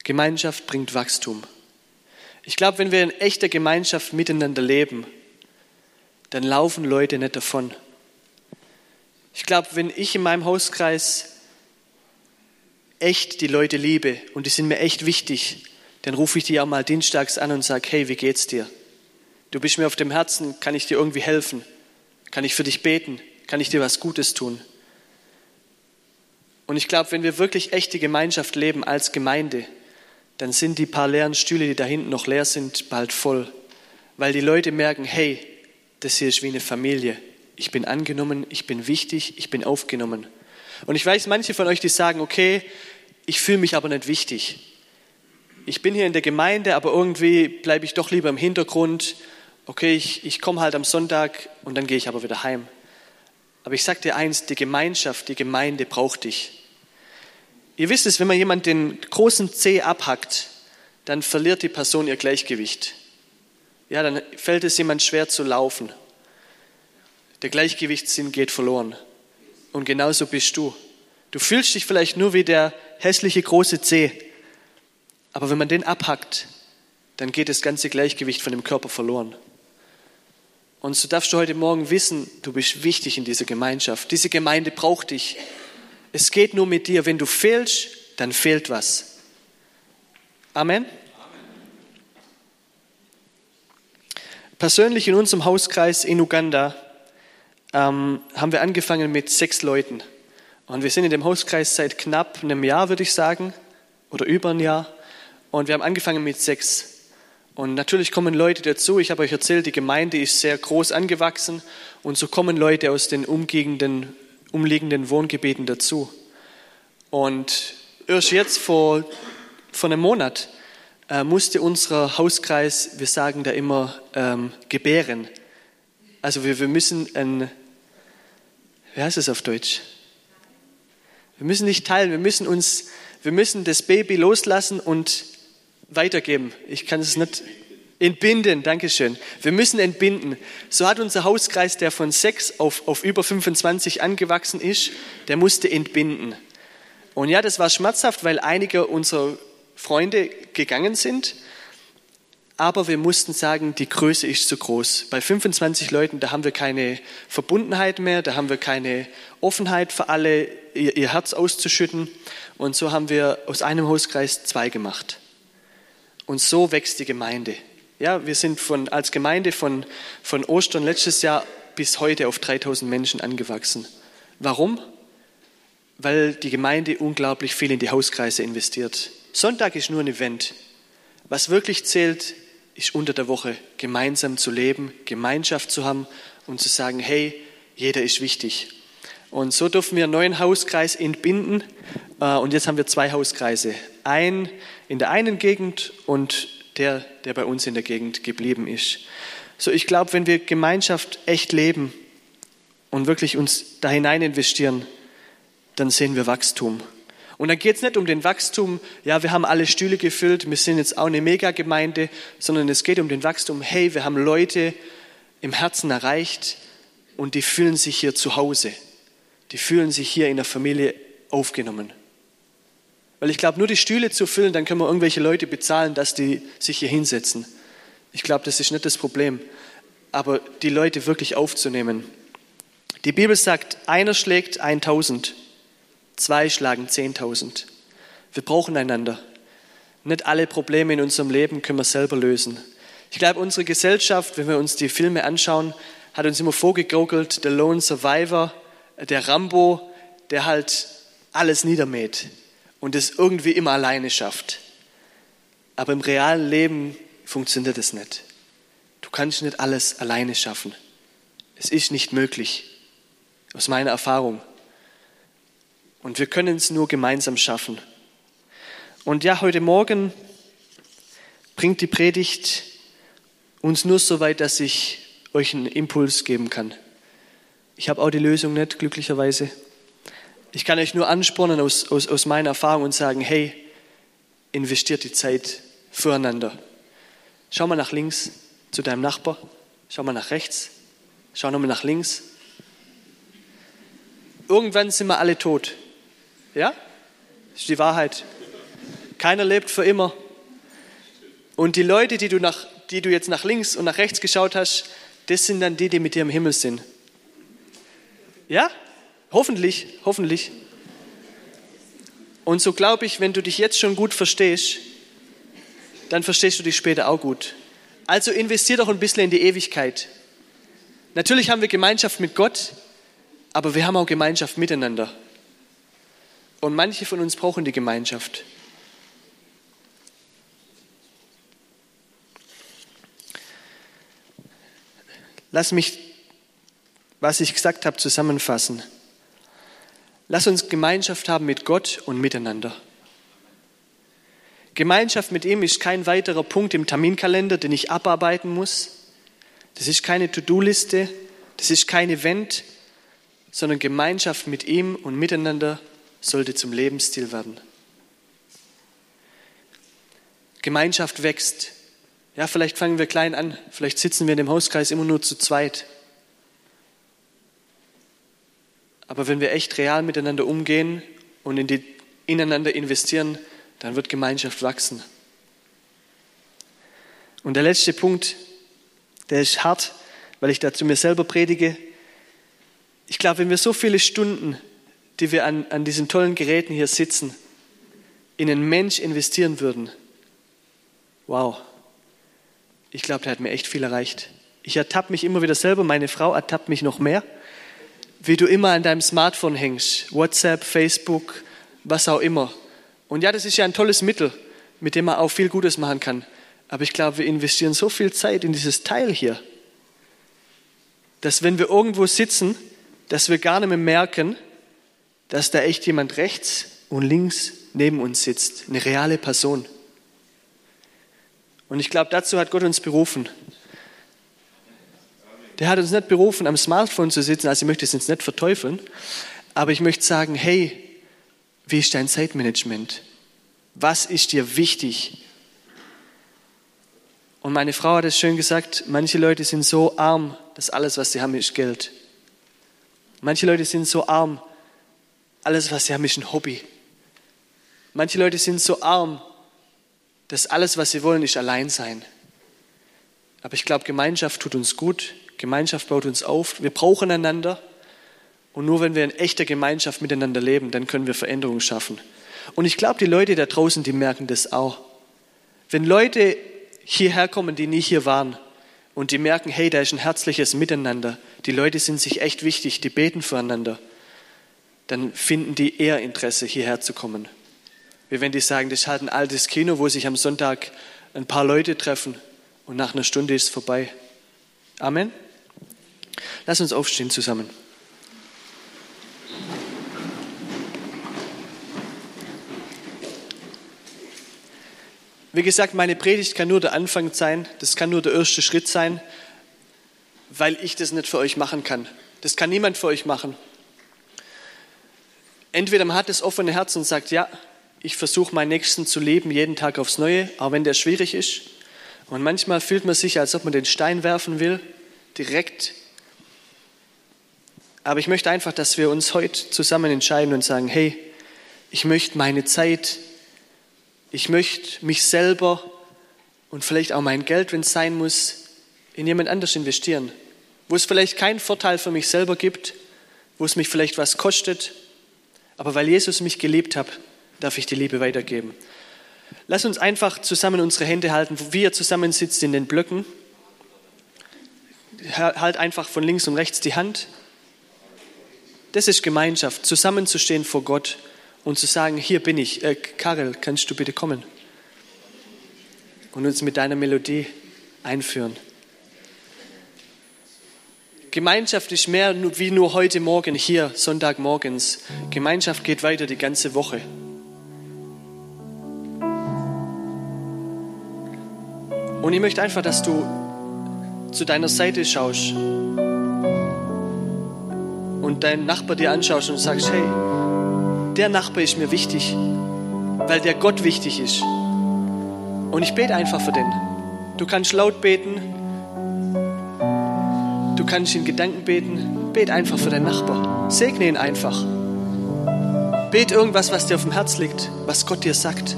[0.05, 1.43] Gemeinschaft bringt Wachstum.
[2.43, 5.07] Ich glaube, wenn wir in echter Gemeinschaft miteinander leben,
[6.31, 7.73] dann laufen Leute nicht davon.
[9.33, 11.36] Ich glaube, wenn ich in meinem Hauskreis
[13.07, 15.63] echt die Leute liebe und die sind mir echt wichtig,
[16.03, 18.69] dann rufe ich die auch mal dienstags an und sage, hey, wie geht's dir?
[19.53, 21.65] Du bist mir auf dem Herzen, kann ich dir irgendwie helfen?
[22.33, 23.21] Kann ich für dich beten?
[23.47, 24.61] Kann ich dir was Gutes tun?
[26.67, 29.65] Und ich glaube, wenn wir wirklich echte Gemeinschaft leben als Gemeinde,
[30.39, 33.47] dann sind die paar leeren Stühle, die da hinten noch leer sind, bald voll.
[34.17, 35.39] Weil die Leute merken, hey,
[36.01, 37.17] das hier ist wie eine Familie.
[37.55, 40.27] Ich bin angenommen, ich bin wichtig, ich bin aufgenommen.
[40.85, 42.63] Und ich weiß, manche von euch, die sagen, okay,
[43.27, 44.59] ich fühle mich aber nicht wichtig.
[45.67, 49.17] Ich bin hier in der Gemeinde, aber irgendwie bleibe ich doch lieber im Hintergrund.
[49.67, 52.69] Okay, ich, ich komme halt am Sonntag und dann gehe ich aber wieder heim.
[53.65, 56.63] Aber ich sage dir eins, die Gemeinschaft, die Gemeinde braucht dich.
[57.77, 60.49] Ihr wisst es, wenn man jemand den großen C abhackt,
[61.05, 62.95] dann verliert die Person ihr Gleichgewicht
[63.89, 65.93] ja, dann fällt es jemand schwer zu laufen.
[67.43, 68.97] Der Gleichgewichtssinn geht verloren.
[69.73, 70.75] Und genauso bist du.
[71.37, 74.11] Du fühlst dich vielleicht nur wie der hässliche große C.
[75.35, 76.49] Aber wenn man den abhackt,
[77.19, 79.37] dann geht das ganze Gleichgewicht von dem Körper verloren.
[80.81, 84.11] Und so darfst du heute Morgen wissen, du bist wichtig in dieser Gemeinschaft.
[84.13, 85.37] Diese Gemeinde braucht dich.
[86.11, 87.05] Es geht nur mit dir.
[87.05, 89.19] Wenn du fehlst, dann fehlt was.
[90.55, 90.87] Amen.
[94.59, 96.75] Persönlich in unserem Hauskreis in Uganda
[97.75, 100.03] ähm, haben wir angefangen mit sechs Leuten.
[100.67, 103.55] Und wir sind in dem Hauskreis seit knapp einem Jahr, würde ich sagen,
[104.11, 104.93] oder über ein Jahr.
[105.53, 107.05] Und wir haben angefangen mit sechs.
[107.55, 108.99] Und natürlich kommen Leute dazu.
[108.99, 111.63] Ich habe euch erzählt, die Gemeinde ist sehr groß angewachsen.
[112.03, 114.15] Und so kommen Leute aus den umliegenden,
[114.51, 116.13] umliegenden Wohngebieten dazu.
[117.11, 117.75] Und
[118.09, 119.05] erst jetzt vor,
[119.71, 120.49] vor einem Monat
[121.09, 125.29] äh, musste unser Hauskreis, wir sagen da immer, ähm, gebären.
[126.23, 127.49] Also wir, wir müssen ein,
[128.97, 129.81] wie heißt es auf Deutsch?
[131.39, 132.87] Wir müssen nicht teilen, wir müssen uns,
[133.23, 135.25] wir müssen das Baby loslassen und
[135.89, 136.53] weitergeben.
[136.69, 137.43] Ich kann es nicht
[137.99, 139.19] entbinden, Dankeschön.
[139.43, 140.37] Wir müssen entbinden.
[140.71, 144.93] So hat unser Hauskreis, der von sechs auf, auf über 25 angewachsen ist,
[145.29, 146.35] der musste entbinden.
[147.15, 149.39] Und ja, das war schmerzhaft, weil einige unserer
[149.75, 151.35] Freunde gegangen sind.
[152.59, 155.09] Aber wir mussten sagen, die Größe ist zu groß.
[155.11, 159.07] Bei 25 Leuten, da haben wir keine Verbundenheit mehr, da haben wir keine
[159.43, 162.09] Offenheit für alle, ihr, ihr Herz auszuschütten.
[162.57, 165.19] Und so haben wir aus einem Hauskreis zwei gemacht.
[166.25, 167.55] Und so wächst die Gemeinde.
[167.99, 169.85] Ja, wir sind von, als Gemeinde von,
[170.23, 171.45] von Ostern letztes Jahr
[171.77, 173.87] bis heute auf 3000 Menschen angewachsen.
[174.39, 174.81] Warum?
[175.99, 179.11] Weil die Gemeinde unglaublich viel in die Hauskreise investiert.
[179.33, 180.55] Sonntag ist nur ein Event.
[181.29, 182.35] Was wirklich zählt,
[182.77, 186.07] ist unter der Woche gemeinsam zu leben, Gemeinschaft zu haben
[186.47, 187.35] und zu sagen, hey,
[187.75, 188.69] jeder ist wichtig.
[189.31, 191.65] Und so dürfen wir einen neuen Hauskreis entbinden.
[192.21, 193.75] Äh, und jetzt haben wir zwei Hauskreise.
[194.05, 194.49] Ein
[194.89, 199.01] in der einen Gegend und der, der bei uns in der Gegend geblieben ist.
[199.59, 201.93] So, ich glaube, wenn wir Gemeinschaft echt leben
[202.91, 204.87] und wirklich uns da hinein investieren,
[205.77, 206.81] dann sehen wir Wachstum.
[207.39, 210.57] Und dann geht es nicht um den Wachstum, ja, wir haben alle Stühle gefüllt, wir
[210.57, 212.09] sind jetzt auch eine Megagemeinde,
[212.39, 214.73] sondern es geht um den Wachstum, hey, wir haben Leute
[215.43, 216.57] im Herzen erreicht
[217.17, 218.73] und die fühlen sich hier zu Hause.
[219.53, 220.95] Die fühlen sich hier in der Familie
[221.31, 221.93] aufgenommen.
[223.21, 226.15] Weil ich glaube, nur die Stühle zu füllen, dann können wir irgendwelche Leute bezahlen, dass
[226.15, 227.47] die sich hier hinsetzen.
[228.13, 229.41] Ich glaube, das ist nicht das Problem.
[230.13, 232.05] Aber die Leute wirklich aufzunehmen.
[233.05, 235.35] Die Bibel sagt, einer schlägt 1000,
[236.17, 237.65] zwei schlagen 10.000.
[238.33, 239.19] Wir brauchen einander.
[240.05, 242.59] Nicht alle Probleme in unserem Leben können wir selber lösen.
[243.11, 245.75] Ich glaube, unsere Gesellschaft, wenn wir uns die Filme anschauen,
[246.15, 248.53] hat uns immer vorgegaukelt, der Lone Survivor,
[249.09, 249.91] der Rambo,
[250.31, 250.89] der halt
[251.33, 252.29] alles niedermäht
[252.81, 254.61] und es irgendwie immer alleine schafft.
[255.77, 258.23] Aber im realen Leben funktioniert es nicht.
[259.03, 260.75] Du kannst nicht alles alleine schaffen.
[261.57, 262.65] Es ist nicht möglich,
[263.55, 264.41] aus meiner Erfahrung.
[266.07, 267.81] Und wir können es nur gemeinsam schaffen.
[269.05, 270.13] Und ja, heute Morgen
[271.57, 272.63] bringt die Predigt
[273.61, 275.01] uns nur so weit, dass ich
[275.33, 276.73] euch einen Impuls geben kann.
[277.75, 279.51] Ich habe auch die Lösung nicht, glücklicherweise.
[280.53, 283.53] Ich kann euch nur anspornen aus, aus, aus meiner Erfahrung und sagen, hey,
[284.53, 286.57] investiert die Zeit füreinander.
[287.51, 288.31] Schau mal nach links
[288.71, 289.39] zu deinem Nachbar,
[289.89, 290.71] schau mal nach rechts,
[291.35, 292.23] schau nochmal nach links.
[294.49, 295.75] Irgendwann sind wir alle tot.
[296.57, 296.75] Ja?
[297.53, 298.25] Das ist die Wahrheit.
[299.19, 300.13] Keiner lebt für immer.
[301.55, 304.57] Und die Leute, die du, nach, die du jetzt nach links und nach rechts geschaut
[304.57, 304.87] hast,
[305.27, 306.83] das sind dann die, die mit dir im Himmel sind.
[308.49, 308.71] Ja?
[309.33, 310.51] Hoffentlich, hoffentlich.
[312.45, 314.79] Und so glaube ich, wenn du dich jetzt schon gut verstehst,
[316.09, 317.55] dann verstehst du dich später auch gut.
[318.07, 320.09] Also investier doch ein bisschen in die Ewigkeit.
[321.15, 322.73] Natürlich haben wir Gemeinschaft mit Gott,
[323.53, 325.13] aber wir haben auch Gemeinschaft miteinander.
[326.61, 328.45] Und manche von uns brauchen die Gemeinschaft.
[335.53, 335.99] Lass mich,
[337.21, 338.83] was ich gesagt habe, zusammenfassen.
[340.29, 342.77] Lass uns Gemeinschaft haben mit Gott und miteinander.
[344.75, 348.91] Gemeinschaft mit ihm ist kein weiterer Punkt im Terminkalender, den ich abarbeiten muss.
[349.77, 351.09] Das ist keine To-Do-Liste,
[351.57, 352.65] das ist kein Event,
[353.51, 355.81] sondern Gemeinschaft mit ihm und miteinander
[356.21, 357.61] sollte zum Lebensstil werden.
[360.63, 361.73] Gemeinschaft wächst.
[362.35, 365.37] Ja, vielleicht fangen wir klein an, vielleicht sitzen wir in dem Hauskreis immer nur zu
[365.37, 365.87] zweit.
[369.09, 371.03] Aber wenn wir echt real miteinander umgehen
[371.45, 371.85] und in die,
[372.27, 373.39] ineinander investieren,
[373.79, 375.03] dann wird Gemeinschaft wachsen.
[377.43, 378.35] Und der letzte Punkt,
[379.31, 379.95] der ist hart,
[380.41, 381.77] weil ich dazu mir selber predige.
[383.07, 384.59] Ich glaube, wenn wir so viele Stunden,
[385.21, 387.35] die wir an, an diesen tollen Geräten hier sitzen,
[388.37, 389.91] in einen Mensch investieren würden,
[391.27, 391.59] wow,
[392.91, 394.31] ich glaube, der hat mir echt viel erreicht.
[394.63, 397.23] Ich ertappe mich immer wieder selber, meine Frau ertappt mich noch mehr
[398.21, 401.43] wie du immer an deinem Smartphone hängst, WhatsApp, Facebook,
[401.85, 402.53] was auch immer.
[403.09, 404.33] Und ja, das ist ja ein tolles Mittel,
[404.81, 406.25] mit dem man auch viel Gutes machen kann.
[406.69, 409.41] Aber ich glaube, wir investieren so viel Zeit in dieses Teil hier,
[411.21, 412.57] dass wenn wir irgendwo sitzen,
[413.09, 414.37] dass wir gar nicht mehr merken,
[415.29, 419.67] dass da echt jemand rechts und links neben uns sitzt, eine reale Person.
[421.69, 423.29] Und ich glaube, dazu hat Gott uns berufen.
[425.59, 428.23] Der hat uns nicht berufen, am Smartphone zu sitzen, also ich möchte es jetzt nicht
[428.23, 428.79] verteufeln,
[429.55, 430.85] aber ich möchte sagen, hey,
[431.67, 433.03] wie ist dein Zeitmanagement?
[433.75, 435.25] Was ist dir wichtig?
[437.41, 441.13] Und meine Frau hat es schön gesagt, manche Leute sind so arm, dass alles, was
[441.13, 441.93] sie haben, ist Geld.
[443.21, 444.41] Manche Leute sind so arm,
[445.47, 446.61] alles, was sie haben, ist ein Hobby.
[447.95, 449.21] Manche Leute sind so arm,
[450.29, 452.05] dass alles, was sie wollen, ist allein sein.
[453.43, 455.15] Aber ich glaube, Gemeinschaft tut uns gut.
[455.39, 456.63] Gemeinschaft baut uns auf.
[456.63, 457.63] Wir brauchen einander.
[458.53, 462.01] Und nur wenn wir in echter Gemeinschaft miteinander leben, dann können wir Veränderungen schaffen.
[462.55, 464.79] Und ich glaube, die Leute da draußen, die merken das auch.
[465.71, 466.37] Wenn Leute
[466.85, 468.37] hierher kommen, die nie hier waren,
[468.95, 472.81] und die merken, hey, da ist ein herzliches Miteinander, die Leute sind sich echt wichtig,
[472.81, 473.79] die beten füreinander,
[474.87, 477.29] dann finden die eher Interesse, hierher zu kommen.
[478.09, 480.71] Wie wenn die sagen, das ist halt ein altes Kino, wo sich am Sonntag
[481.15, 482.15] ein paar Leute treffen
[482.67, 483.93] und nach einer Stunde ist es vorbei.
[484.79, 485.13] Amen.
[486.47, 487.51] Lass uns aufstehen zusammen.
[495.33, 498.69] Wie gesagt, meine Predigt kann nur der Anfang sein, das kann nur der erste Schritt
[498.69, 499.03] sein,
[500.31, 501.87] weil ich das nicht für euch machen kann.
[502.23, 503.37] Das kann niemand für euch machen.
[505.57, 507.31] Entweder man hat das offene Herz und sagt, ja,
[507.81, 511.41] ich versuche meinen Nächsten zu leben, jeden Tag aufs Neue, auch wenn der schwierig ist.
[512.11, 514.61] Und manchmal fühlt man sich, als ob man den Stein werfen will,
[515.17, 515.73] direkt.
[517.85, 520.95] Aber ich möchte einfach, dass wir uns heute zusammen entscheiden und sagen, hey,
[521.71, 522.99] ich möchte meine Zeit,
[524.11, 525.65] ich möchte mich selber
[526.51, 528.51] und vielleicht auch mein Geld, wenn es sein muss,
[528.93, 530.13] in jemand anders investieren,
[530.69, 532.75] wo es vielleicht keinen Vorteil für mich selber gibt,
[533.39, 534.75] wo es mich vielleicht was kostet,
[535.57, 536.87] aber weil Jesus mich geliebt hat,
[537.41, 538.55] darf ich die Liebe weitergeben.
[539.49, 543.05] Lass uns einfach zusammen unsere Hände halten, wo wir zusammen sitzen in den Blöcken.
[545.13, 547.09] Halt einfach von links und rechts die Hand.
[548.73, 550.99] Das ist Gemeinschaft, zusammenzustehen vor Gott
[551.45, 552.63] und zu sagen, hier bin ich.
[552.65, 554.23] Äh, Karel, kannst du bitte kommen?
[556.13, 557.27] Und uns mit deiner Melodie
[557.83, 558.37] einführen.
[561.17, 564.81] Gemeinschaft ist mehr wie nur heute Morgen hier, Sonntagmorgens.
[565.09, 566.83] Gemeinschaft geht weiter die ganze Woche.
[572.03, 573.03] Und ich möchte einfach, dass du
[574.13, 575.33] zu deiner Seite schaust
[578.03, 579.85] und deinen Nachbar dir anschaust und sagst, hey,
[580.97, 584.21] der Nachbar ist mir wichtig, weil der Gott wichtig ist.
[584.21, 586.53] Und ich bete einfach für den.
[587.17, 588.21] Du kannst laut beten,
[590.67, 592.11] Du kannst in Gedanken beten.
[592.13, 593.49] Bet einfach für deinen Nachbar.
[593.53, 594.45] Segne ihn einfach.
[595.93, 598.57] Bet irgendwas, was dir auf dem Herz liegt, was Gott dir sagt.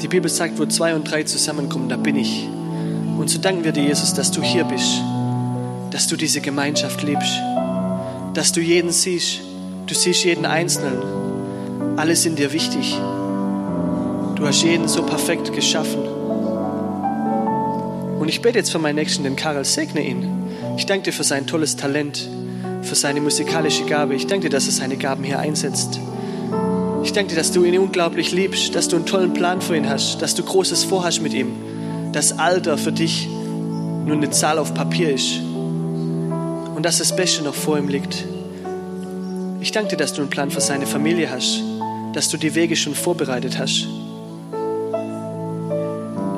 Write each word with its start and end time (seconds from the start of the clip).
Die 0.00 0.06
Bibel 0.06 0.30
sagt, 0.30 0.56
wo 0.60 0.66
zwei 0.66 0.94
und 0.94 1.10
drei 1.10 1.24
zusammenkommen, 1.24 1.88
da 1.88 1.96
bin 1.96 2.14
ich. 2.14 2.48
Und 3.18 3.28
so 3.28 3.40
danken 3.40 3.64
wir 3.64 3.72
dir, 3.72 3.82
Jesus, 3.82 4.14
dass 4.14 4.30
du 4.30 4.40
hier 4.40 4.62
bist, 4.62 5.02
dass 5.90 6.06
du 6.06 6.14
diese 6.14 6.40
Gemeinschaft 6.40 7.02
liebst, 7.02 7.32
dass 8.34 8.52
du 8.52 8.60
jeden 8.60 8.92
siehst. 8.92 9.40
Du 9.88 9.96
siehst 9.96 10.22
jeden 10.22 10.46
Einzelnen. 10.46 11.98
Alle 11.98 12.14
sind 12.14 12.38
dir 12.38 12.52
wichtig. 12.52 12.96
Du 14.36 14.46
hast 14.46 14.62
jeden 14.62 14.86
so 14.86 15.02
perfekt 15.02 15.52
geschaffen. 15.52 16.19
Ich 18.30 18.42
bete 18.42 18.58
jetzt 18.58 18.70
für 18.70 18.78
meinen 18.78 18.94
Nächsten, 18.94 19.24
den 19.24 19.34
Karel, 19.34 19.64
segne 19.64 20.06
ihn. 20.06 20.24
Ich 20.76 20.86
danke 20.86 21.06
dir 21.06 21.12
für 21.12 21.24
sein 21.24 21.48
tolles 21.48 21.74
Talent, 21.74 22.28
für 22.80 22.94
seine 22.94 23.20
musikalische 23.20 23.84
Gabe. 23.86 24.14
Ich 24.14 24.28
danke 24.28 24.48
dir, 24.48 24.50
dass 24.50 24.66
er 24.66 24.72
seine 24.72 24.96
Gaben 24.96 25.24
hier 25.24 25.40
einsetzt. 25.40 25.98
Ich 27.02 27.12
danke 27.12 27.30
dir, 27.30 27.34
dass 27.34 27.50
du 27.50 27.64
ihn 27.64 27.76
unglaublich 27.76 28.30
liebst, 28.30 28.72
dass 28.76 28.86
du 28.86 28.94
einen 28.94 29.04
tollen 29.04 29.34
Plan 29.34 29.60
für 29.60 29.76
ihn 29.76 29.88
hast, 29.88 30.22
dass 30.22 30.36
du 30.36 30.44
Großes 30.44 30.84
vorhast 30.84 31.20
mit 31.22 31.34
ihm, 31.34 31.48
dass 32.12 32.38
Alter 32.38 32.78
für 32.78 32.92
dich 32.92 33.26
nur 33.26 34.16
eine 34.16 34.30
Zahl 34.30 34.60
auf 34.60 34.74
Papier 34.74 35.12
ist 35.12 35.40
und 35.40 36.84
dass 36.84 36.98
das 36.98 37.16
Beste 37.16 37.42
noch 37.42 37.56
vor 37.56 37.78
ihm 37.78 37.88
liegt. 37.88 38.24
Ich 39.60 39.72
danke 39.72 39.88
dir, 39.88 39.96
dass 39.96 40.12
du 40.12 40.20
einen 40.20 40.30
Plan 40.30 40.52
für 40.52 40.60
seine 40.60 40.86
Familie 40.86 41.32
hast, 41.32 41.64
dass 42.12 42.28
du 42.28 42.36
die 42.36 42.54
Wege 42.54 42.76
schon 42.76 42.94
vorbereitet 42.94 43.58
hast. 43.58 43.88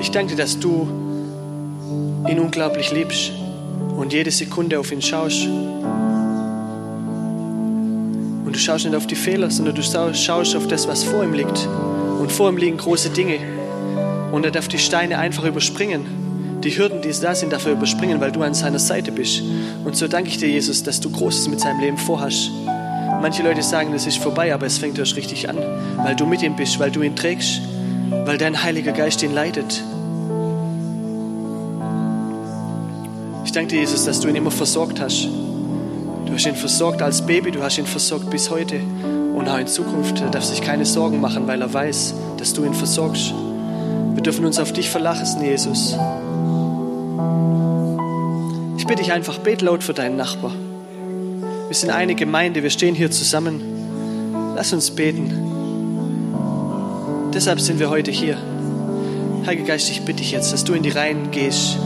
Ich 0.00 0.10
danke 0.10 0.34
dir, 0.34 0.42
dass 0.42 0.58
du 0.58 1.01
ihn 2.28 2.38
unglaublich 2.38 2.92
liebst 2.92 3.32
und 3.96 4.12
jede 4.12 4.30
Sekunde 4.30 4.78
auf 4.78 4.92
ihn 4.92 5.02
schaust. 5.02 5.46
Und 8.44 8.52
du 8.52 8.58
schaust 8.58 8.84
nicht 8.84 8.94
auf 8.94 9.06
die 9.06 9.14
Fehler, 9.14 9.50
sondern 9.50 9.74
du 9.74 9.82
schaust 9.82 10.56
auf 10.56 10.66
das, 10.68 10.86
was 10.86 11.04
vor 11.04 11.24
ihm 11.24 11.32
liegt. 11.32 11.68
Und 12.20 12.30
vor 12.30 12.48
ihm 12.48 12.56
liegen 12.56 12.76
große 12.76 13.10
Dinge. 13.10 13.38
Und 14.30 14.44
er 14.44 14.50
darf 14.50 14.68
die 14.68 14.78
Steine 14.78 15.18
einfach 15.18 15.44
überspringen. 15.44 16.60
Die 16.62 16.70
Hürden, 16.70 17.02
die 17.02 17.10
da 17.20 17.34
sind, 17.34 17.52
darf 17.52 17.66
er 17.66 17.72
überspringen, 17.72 18.20
weil 18.20 18.30
du 18.30 18.42
an 18.42 18.54
seiner 18.54 18.78
Seite 18.78 19.10
bist. 19.10 19.42
Und 19.84 19.96
so 19.96 20.06
danke 20.06 20.28
ich 20.28 20.38
dir, 20.38 20.48
Jesus, 20.48 20.82
dass 20.82 21.00
du 21.00 21.10
Großes 21.10 21.48
mit 21.48 21.60
seinem 21.60 21.80
Leben 21.80 21.98
vorhast. 21.98 22.50
Manche 23.20 23.42
Leute 23.42 23.62
sagen, 23.62 23.92
es 23.94 24.06
ist 24.06 24.18
vorbei, 24.18 24.54
aber 24.54 24.66
es 24.66 24.78
fängt 24.78 24.98
erst 24.98 25.16
richtig 25.16 25.48
an, 25.48 25.58
weil 25.98 26.14
du 26.14 26.26
mit 26.26 26.42
ihm 26.42 26.56
bist, 26.56 26.78
weil 26.78 26.90
du 26.90 27.02
ihn 27.02 27.16
trägst, 27.16 27.60
weil 28.24 28.38
dein 28.38 28.62
Heiliger 28.62 28.92
Geist 28.92 29.22
ihn 29.22 29.34
leitet. 29.34 29.82
Ich 33.52 33.54
danke 33.54 33.74
dir, 33.74 33.80
Jesus, 33.80 34.06
dass 34.06 34.18
du 34.18 34.28
ihn 34.28 34.34
immer 34.34 34.50
versorgt 34.50 34.98
hast. 34.98 35.28
Du 36.24 36.32
hast 36.32 36.46
ihn 36.46 36.56
versorgt 36.56 37.02
als 37.02 37.20
Baby, 37.20 37.50
du 37.50 37.62
hast 37.62 37.76
ihn 37.76 37.84
versorgt 37.84 38.30
bis 38.30 38.48
heute. 38.48 38.80
Und 39.34 39.46
auch 39.46 39.58
in 39.58 39.66
Zukunft 39.66 40.22
er 40.22 40.30
darf 40.30 40.44
sich 40.44 40.62
keine 40.62 40.86
Sorgen 40.86 41.20
machen, 41.20 41.46
weil 41.46 41.60
er 41.60 41.70
weiß, 41.70 42.14
dass 42.38 42.54
du 42.54 42.64
ihn 42.64 42.72
versorgst. 42.72 43.34
Wir 44.14 44.22
dürfen 44.22 44.46
uns 44.46 44.58
auf 44.58 44.72
dich 44.72 44.88
verlassen, 44.88 45.44
Jesus. 45.44 45.94
Ich 48.78 48.86
bitte 48.86 49.02
dich 49.02 49.12
einfach, 49.12 49.36
bet 49.36 49.60
laut 49.60 49.84
für 49.84 49.92
deinen 49.92 50.16
Nachbar. 50.16 50.52
Wir 51.68 51.76
sind 51.76 51.90
eine 51.90 52.14
Gemeinde, 52.14 52.62
wir 52.62 52.70
stehen 52.70 52.94
hier 52.94 53.10
zusammen. 53.10 53.60
Lass 54.56 54.72
uns 54.72 54.92
beten. 54.92 55.30
Deshalb 57.34 57.60
sind 57.60 57.80
wir 57.80 57.90
heute 57.90 58.12
hier. 58.12 58.38
Heiliger 59.44 59.66
Geist, 59.66 59.90
ich 59.90 60.00
bitte 60.06 60.20
dich 60.20 60.32
jetzt, 60.32 60.54
dass 60.54 60.64
du 60.64 60.72
in 60.72 60.82
die 60.82 60.88
Reihen 60.88 61.30
gehst 61.32 61.76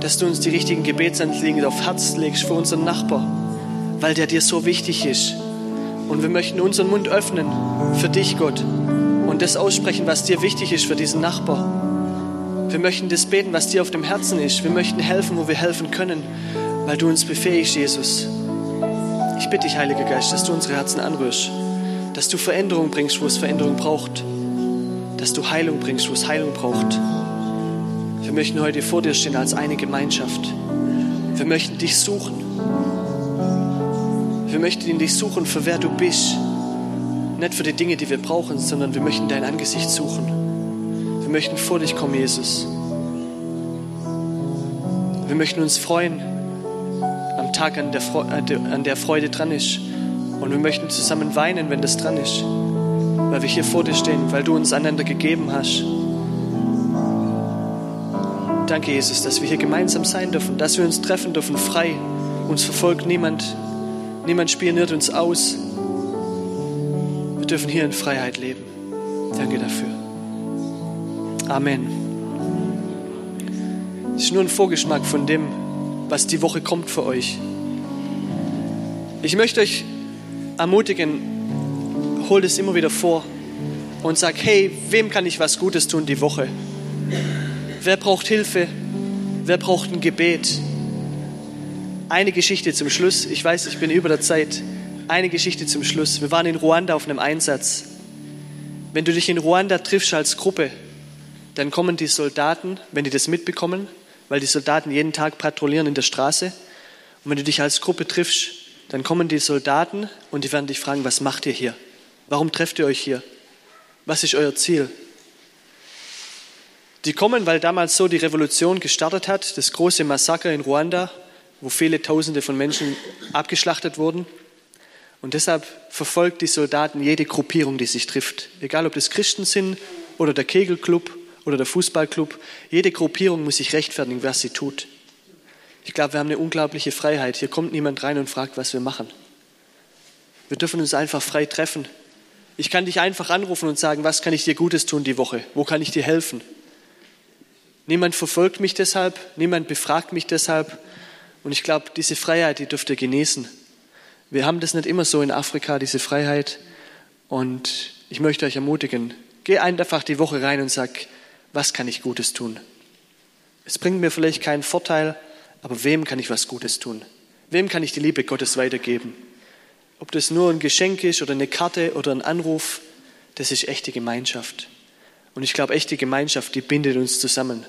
dass 0.00 0.18
du 0.18 0.26
uns 0.26 0.40
die 0.40 0.50
richtigen 0.50 0.82
Gebetsanliegen 0.82 1.64
auf 1.64 1.84
Herz 1.84 2.16
legst 2.16 2.44
für 2.44 2.54
unseren 2.54 2.84
Nachbar, 2.84 3.26
weil 4.00 4.14
der 4.14 4.26
dir 4.26 4.40
so 4.40 4.64
wichtig 4.64 5.06
ist. 5.06 5.34
Und 6.08 6.22
wir 6.22 6.28
möchten 6.28 6.60
unseren 6.60 6.88
Mund 6.88 7.08
öffnen 7.08 7.46
für 7.94 8.08
dich, 8.08 8.38
Gott, 8.38 8.62
und 9.26 9.42
das 9.42 9.56
aussprechen, 9.56 10.06
was 10.06 10.24
dir 10.24 10.42
wichtig 10.42 10.72
ist 10.72 10.86
für 10.86 10.96
diesen 10.96 11.20
Nachbar. 11.20 12.68
Wir 12.68 12.78
möchten 12.78 13.08
das 13.08 13.26
beten, 13.26 13.52
was 13.52 13.68
dir 13.68 13.82
auf 13.82 13.90
dem 13.90 14.02
Herzen 14.02 14.38
ist. 14.38 14.62
Wir 14.62 14.70
möchten 14.70 15.00
helfen, 15.00 15.36
wo 15.36 15.48
wir 15.48 15.54
helfen 15.54 15.90
können, 15.90 16.22
weil 16.84 16.96
du 16.96 17.08
uns 17.08 17.24
befähigst, 17.24 17.74
Jesus. 17.76 18.26
Ich 19.38 19.50
bitte 19.50 19.66
dich, 19.66 19.76
Heiliger 19.76 20.04
Geist, 20.04 20.32
dass 20.32 20.44
du 20.44 20.52
unsere 20.52 20.74
Herzen 20.74 21.00
anrührst, 21.00 21.50
dass 22.14 22.28
du 22.28 22.38
Veränderung 22.38 22.90
bringst, 22.90 23.20
wo 23.20 23.26
es 23.26 23.36
Veränderung 23.36 23.76
braucht, 23.76 24.24
dass 25.16 25.32
du 25.32 25.48
Heilung 25.48 25.80
bringst, 25.80 26.08
wo 26.08 26.12
es 26.12 26.26
Heilung 26.26 26.52
braucht. 26.52 26.98
Wir 28.26 28.32
möchten 28.32 28.60
heute 28.60 28.82
vor 28.82 29.02
dir 29.02 29.14
stehen 29.14 29.36
als 29.36 29.54
eine 29.54 29.76
Gemeinschaft. 29.76 30.52
Wir 31.36 31.46
möchten 31.46 31.78
dich 31.78 31.96
suchen. 31.96 32.34
Wir 34.48 34.58
möchten 34.58 34.90
in 34.90 34.98
dich 34.98 35.14
suchen, 35.14 35.46
für 35.46 35.64
wer 35.64 35.78
du 35.78 35.88
bist. 35.90 36.34
Nicht 37.38 37.54
für 37.54 37.62
die 37.62 37.72
Dinge, 37.72 37.96
die 37.96 38.10
wir 38.10 38.18
brauchen, 38.18 38.58
sondern 38.58 38.94
wir 38.94 39.00
möchten 39.00 39.28
dein 39.28 39.44
Angesicht 39.44 39.88
suchen. 39.88 41.20
Wir 41.20 41.28
möchten 41.28 41.56
vor 41.56 41.78
dich 41.78 41.94
kommen, 41.94 42.14
Jesus. 42.14 42.66
Wir 45.28 45.36
möchten 45.36 45.62
uns 45.62 45.78
freuen 45.78 46.20
am 47.38 47.52
Tag, 47.52 47.78
an 47.78 47.92
der, 47.92 48.72
an 48.72 48.82
der 48.82 48.96
Freude 48.96 49.30
dran 49.30 49.52
ist. 49.52 49.78
Und 50.40 50.50
wir 50.50 50.58
möchten 50.58 50.90
zusammen 50.90 51.36
weinen, 51.36 51.70
wenn 51.70 51.80
das 51.80 51.96
dran 51.96 52.16
ist. 52.16 52.42
Weil 52.42 53.40
wir 53.40 53.48
hier 53.48 53.62
vor 53.62 53.84
dir 53.84 53.94
stehen, 53.94 54.32
weil 54.32 54.42
du 54.42 54.56
uns 54.56 54.72
einander 54.72 55.04
gegeben 55.04 55.52
hast. 55.52 55.84
Danke, 58.66 58.90
Jesus, 58.90 59.22
dass 59.22 59.40
wir 59.40 59.46
hier 59.46 59.58
gemeinsam 59.58 60.04
sein 60.04 60.32
dürfen, 60.32 60.58
dass 60.58 60.76
wir 60.76 60.84
uns 60.84 61.00
treffen 61.00 61.32
dürfen, 61.32 61.56
frei. 61.56 61.94
Uns 62.48 62.64
verfolgt 62.64 63.06
niemand, 63.06 63.44
niemand 64.26 64.50
spioniert 64.50 64.90
uns 64.90 65.08
aus. 65.08 65.56
Wir 67.38 67.46
dürfen 67.46 67.68
hier 67.68 67.84
in 67.84 67.92
Freiheit 67.92 68.38
leben. 68.38 68.64
Danke 69.36 69.58
dafür. 69.58 69.86
Amen. 71.48 71.86
Es 74.16 74.24
ist 74.24 74.32
nur 74.32 74.42
ein 74.42 74.48
Vorgeschmack 74.48 75.06
von 75.06 75.26
dem, 75.26 75.46
was 76.08 76.26
die 76.26 76.42
Woche 76.42 76.60
kommt 76.60 76.90
für 76.90 77.06
euch. 77.06 77.38
Ich 79.22 79.36
möchte 79.36 79.60
euch 79.60 79.84
ermutigen, 80.58 81.20
holt 82.28 82.44
es 82.44 82.58
immer 82.58 82.74
wieder 82.74 82.90
vor 82.90 83.24
und 84.02 84.18
sag, 84.18 84.34
hey, 84.42 84.72
wem 84.90 85.08
kann 85.08 85.24
ich 85.24 85.38
was 85.38 85.60
Gutes 85.60 85.86
tun 85.86 86.04
die 86.04 86.20
Woche? 86.20 86.48
Wer 87.86 87.96
braucht 87.96 88.26
Hilfe? 88.26 88.66
Wer 89.44 89.58
braucht 89.58 89.92
ein 89.92 90.00
Gebet? 90.00 90.58
Eine 92.08 92.32
Geschichte 92.32 92.74
zum 92.74 92.90
Schluss. 92.90 93.26
Ich 93.26 93.44
weiß, 93.44 93.68
ich 93.68 93.78
bin 93.78 93.92
über 93.92 94.08
der 94.08 94.20
Zeit. 94.20 94.60
eine 95.06 95.28
Geschichte 95.28 95.66
zum 95.66 95.84
Schluss. 95.84 96.20
Wir 96.20 96.32
waren 96.32 96.46
in 96.46 96.56
Ruanda 96.56 96.96
auf 96.96 97.04
einem 97.04 97.20
Einsatz. 97.20 97.84
Wenn 98.92 99.04
du 99.04 99.12
dich 99.12 99.28
in 99.28 99.38
Ruanda 99.38 99.78
triffst 99.78 100.12
als 100.14 100.36
Gruppe, 100.36 100.72
dann 101.54 101.70
kommen 101.70 101.96
die 101.96 102.08
Soldaten, 102.08 102.80
wenn 102.90 103.04
die 103.04 103.10
das 103.10 103.28
mitbekommen, 103.28 103.86
weil 104.28 104.40
die 104.40 104.46
Soldaten 104.46 104.90
jeden 104.90 105.12
Tag 105.12 105.38
patrouillieren 105.38 105.86
in 105.86 105.94
der 105.94 106.02
Straße. 106.02 106.46
Und 106.46 107.30
wenn 107.30 107.38
du 107.38 107.44
dich 107.44 107.60
als 107.60 107.80
Gruppe 107.80 108.04
triffst, 108.04 108.48
dann 108.88 109.04
kommen 109.04 109.28
die 109.28 109.38
Soldaten 109.38 110.10
und 110.32 110.42
die 110.42 110.50
werden 110.50 110.66
dich 110.66 110.80
fragen, 110.80 111.04
was 111.04 111.20
macht 111.20 111.46
ihr 111.46 111.52
hier? 111.52 111.76
Warum 112.26 112.50
trefft 112.50 112.80
ihr 112.80 112.86
euch 112.86 112.98
hier? 112.98 113.22
Was 114.06 114.24
ist 114.24 114.34
euer 114.34 114.56
Ziel? 114.56 114.90
Die 117.06 117.12
kommen, 117.12 117.46
weil 117.46 117.60
damals 117.60 117.96
so 117.96 118.08
die 118.08 118.16
Revolution 118.16 118.80
gestartet 118.80 119.28
hat, 119.28 119.56
das 119.56 119.70
große 119.70 120.02
Massaker 120.02 120.52
in 120.52 120.60
Ruanda, 120.60 121.08
wo 121.60 121.68
viele 121.68 122.02
Tausende 122.02 122.42
von 122.42 122.56
Menschen 122.56 122.96
abgeschlachtet 123.32 123.96
wurden. 123.96 124.26
Und 125.22 125.34
deshalb 125.34 125.64
verfolgt 125.88 126.42
die 126.42 126.48
Soldaten 126.48 127.00
jede 127.00 127.24
Gruppierung, 127.24 127.78
die 127.78 127.86
sich 127.86 128.06
trifft. 128.06 128.48
Egal, 128.60 128.86
ob 128.86 128.94
das 128.94 129.10
Christen 129.10 129.44
sind 129.44 129.78
oder 130.18 130.34
der 130.34 130.42
Kegelclub 130.42 131.16
oder 131.44 131.56
der 131.56 131.64
Fußballclub. 131.64 132.40
Jede 132.72 132.90
Gruppierung 132.90 133.44
muss 133.44 133.58
sich 133.58 133.72
rechtfertigen, 133.72 134.24
was 134.24 134.40
sie 134.40 134.50
tut. 134.50 134.88
Ich 135.84 135.94
glaube, 135.94 136.14
wir 136.14 136.18
haben 136.18 136.26
eine 136.26 136.38
unglaubliche 136.38 136.90
Freiheit. 136.90 137.36
Hier 137.36 137.46
kommt 137.46 137.70
niemand 137.70 138.02
rein 138.02 138.18
und 138.18 138.28
fragt, 138.28 138.56
was 138.56 138.72
wir 138.72 138.80
machen. 138.80 139.06
Wir 140.48 140.58
dürfen 140.58 140.80
uns 140.80 140.92
einfach 140.92 141.22
frei 141.22 141.46
treffen. 141.46 141.86
Ich 142.56 142.68
kann 142.68 142.84
dich 142.84 142.98
einfach 142.98 143.30
anrufen 143.30 143.68
und 143.68 143.78
sagen, 143.78 144.02
was 144.02 144.22
kann 144.22 144.32
ich 144.32 144.42
dir 144.42 144.56
Gutes 144.56 144.86
tun 144.86 145.04
die 145.04 145.18
Woche? 145.18 145.44
Wo 145.54 145.62
kann 145.62 145.82
ich 145.82 145.92
dir 145.92 146.02
helfen? 146.02 146.40
Niemand 147.86 148.14
verfolgt 148.14 148.60
mich 148.60 148.74
deshalb, 148.74 149.18
niemand 149.36 149.68
befragt 149.68 150.12
mich 150.12 150.26
deshalb. 150.26 150.78
Und 151.44 151.52
ich 151.52 151.62
glaube, 151.62 151.86
diese 151.96 152.16
Freiheit, 152.16 152.58
die 152.58 152.66
dürft 152.66 152.90
ihr 152.90 152.96
genießen. 152.96 153.48
Wir 154.30 154.44
haben 154.44 154.58
das 154.58 154.74
nicht 154.74 154.86
immer 154.86 155.04
so 155.04 155.22
in 155.22 155.30
Afrika, 155.30 155.78
diese 155.78 156.00
Freiheit. 156.00 156.58
Und 157.28 157.92
ich 158.10 158.20
möchte 158.20 158.46
euch 158.46 158.56
ermutigen, 158.56 159.14
geh 159.44 159.58
einfach 159.58 160.02
die 160.02 160.18
Woche 160.18 160.42
rein 160.42 160.60
und 160.60 160.70
sag, 160.70 161.06
was 161.52 161.72
kann 161.72 161.86
ich 161.86 162.02
Gutes 162.02 162.32
tun? 162.32 162.58
Es 163.64 163.78
bringt 163.78 164.00
mir 164.00 164.10
vielleicht 164.10 164.42
keinen 164.42 164.62
Vorteil, 164.62 165.16
aber 165.62 165.84
wem 165.84 166.04
kann 166.04 166.18
ich 166.18 166.30
was 166.30 166.48
Gutes 166.48 166.78
tun? 166.80 167.02
Wem 167.50 167.68
kann 167.68 167.82
ich 167.82 167.92
die 167.92 168.00
Liebe 168.00 168.24
Gottes 168.24 168.56
weitergeben? 168.56 169.14
Ob 169.98 170.10
das 170.12 170.30
nur 170.30 170.50
ein 170.50 170.58
Geschenk 170.58 171.04
ist 171.04 171.22
oder 171.22 171.32
eine 171.32 171.46
Karte 171.46 171.94
oder 171.94 172.12
ein 172.12 172.22
Anruf, 172.22 172.80
das 173.36 173.52
ist 173.52 173.68
echte 173.68 173.92
Gemeinschaft. 173.92 174.68
Und 175.34 175.42
ich 175.42 175.52
glaube, 175.52 175.74
echte 175.74 175.96
Gemeinschaft, 175.96 176.54
die 176.54 176.60
bindet 176.60 176.96
uns 176.96 177.20
zusammen. 177.20 177.64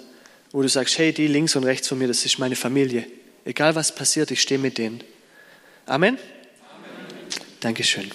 Wo 0.52 0.62
du 0.62 0.70
sagst, 0.70 0.98
hey, 0.98 1.12
die 1.14 1.28
links 1.28 1.56
und 1.56 1.64
rechts 1.64 1.88
von 1.88 1.98
mir, 2.00 2.08
das 2.08 2.26
ist 2.26 2.40
meine 2.40 2.56
Familie. 2.56 3.06
Egal 3.46 3.76
was 3.76 3.94
passiert, 3.94 4.32
ich 4.32 4.42
stehe 4.42 4.60
mit 4.60 4.78
denen. 4.78 5.04
Amen. 5.86 6.18
Amen. 6.18 6.22
Dankeschön. 7.60 8.12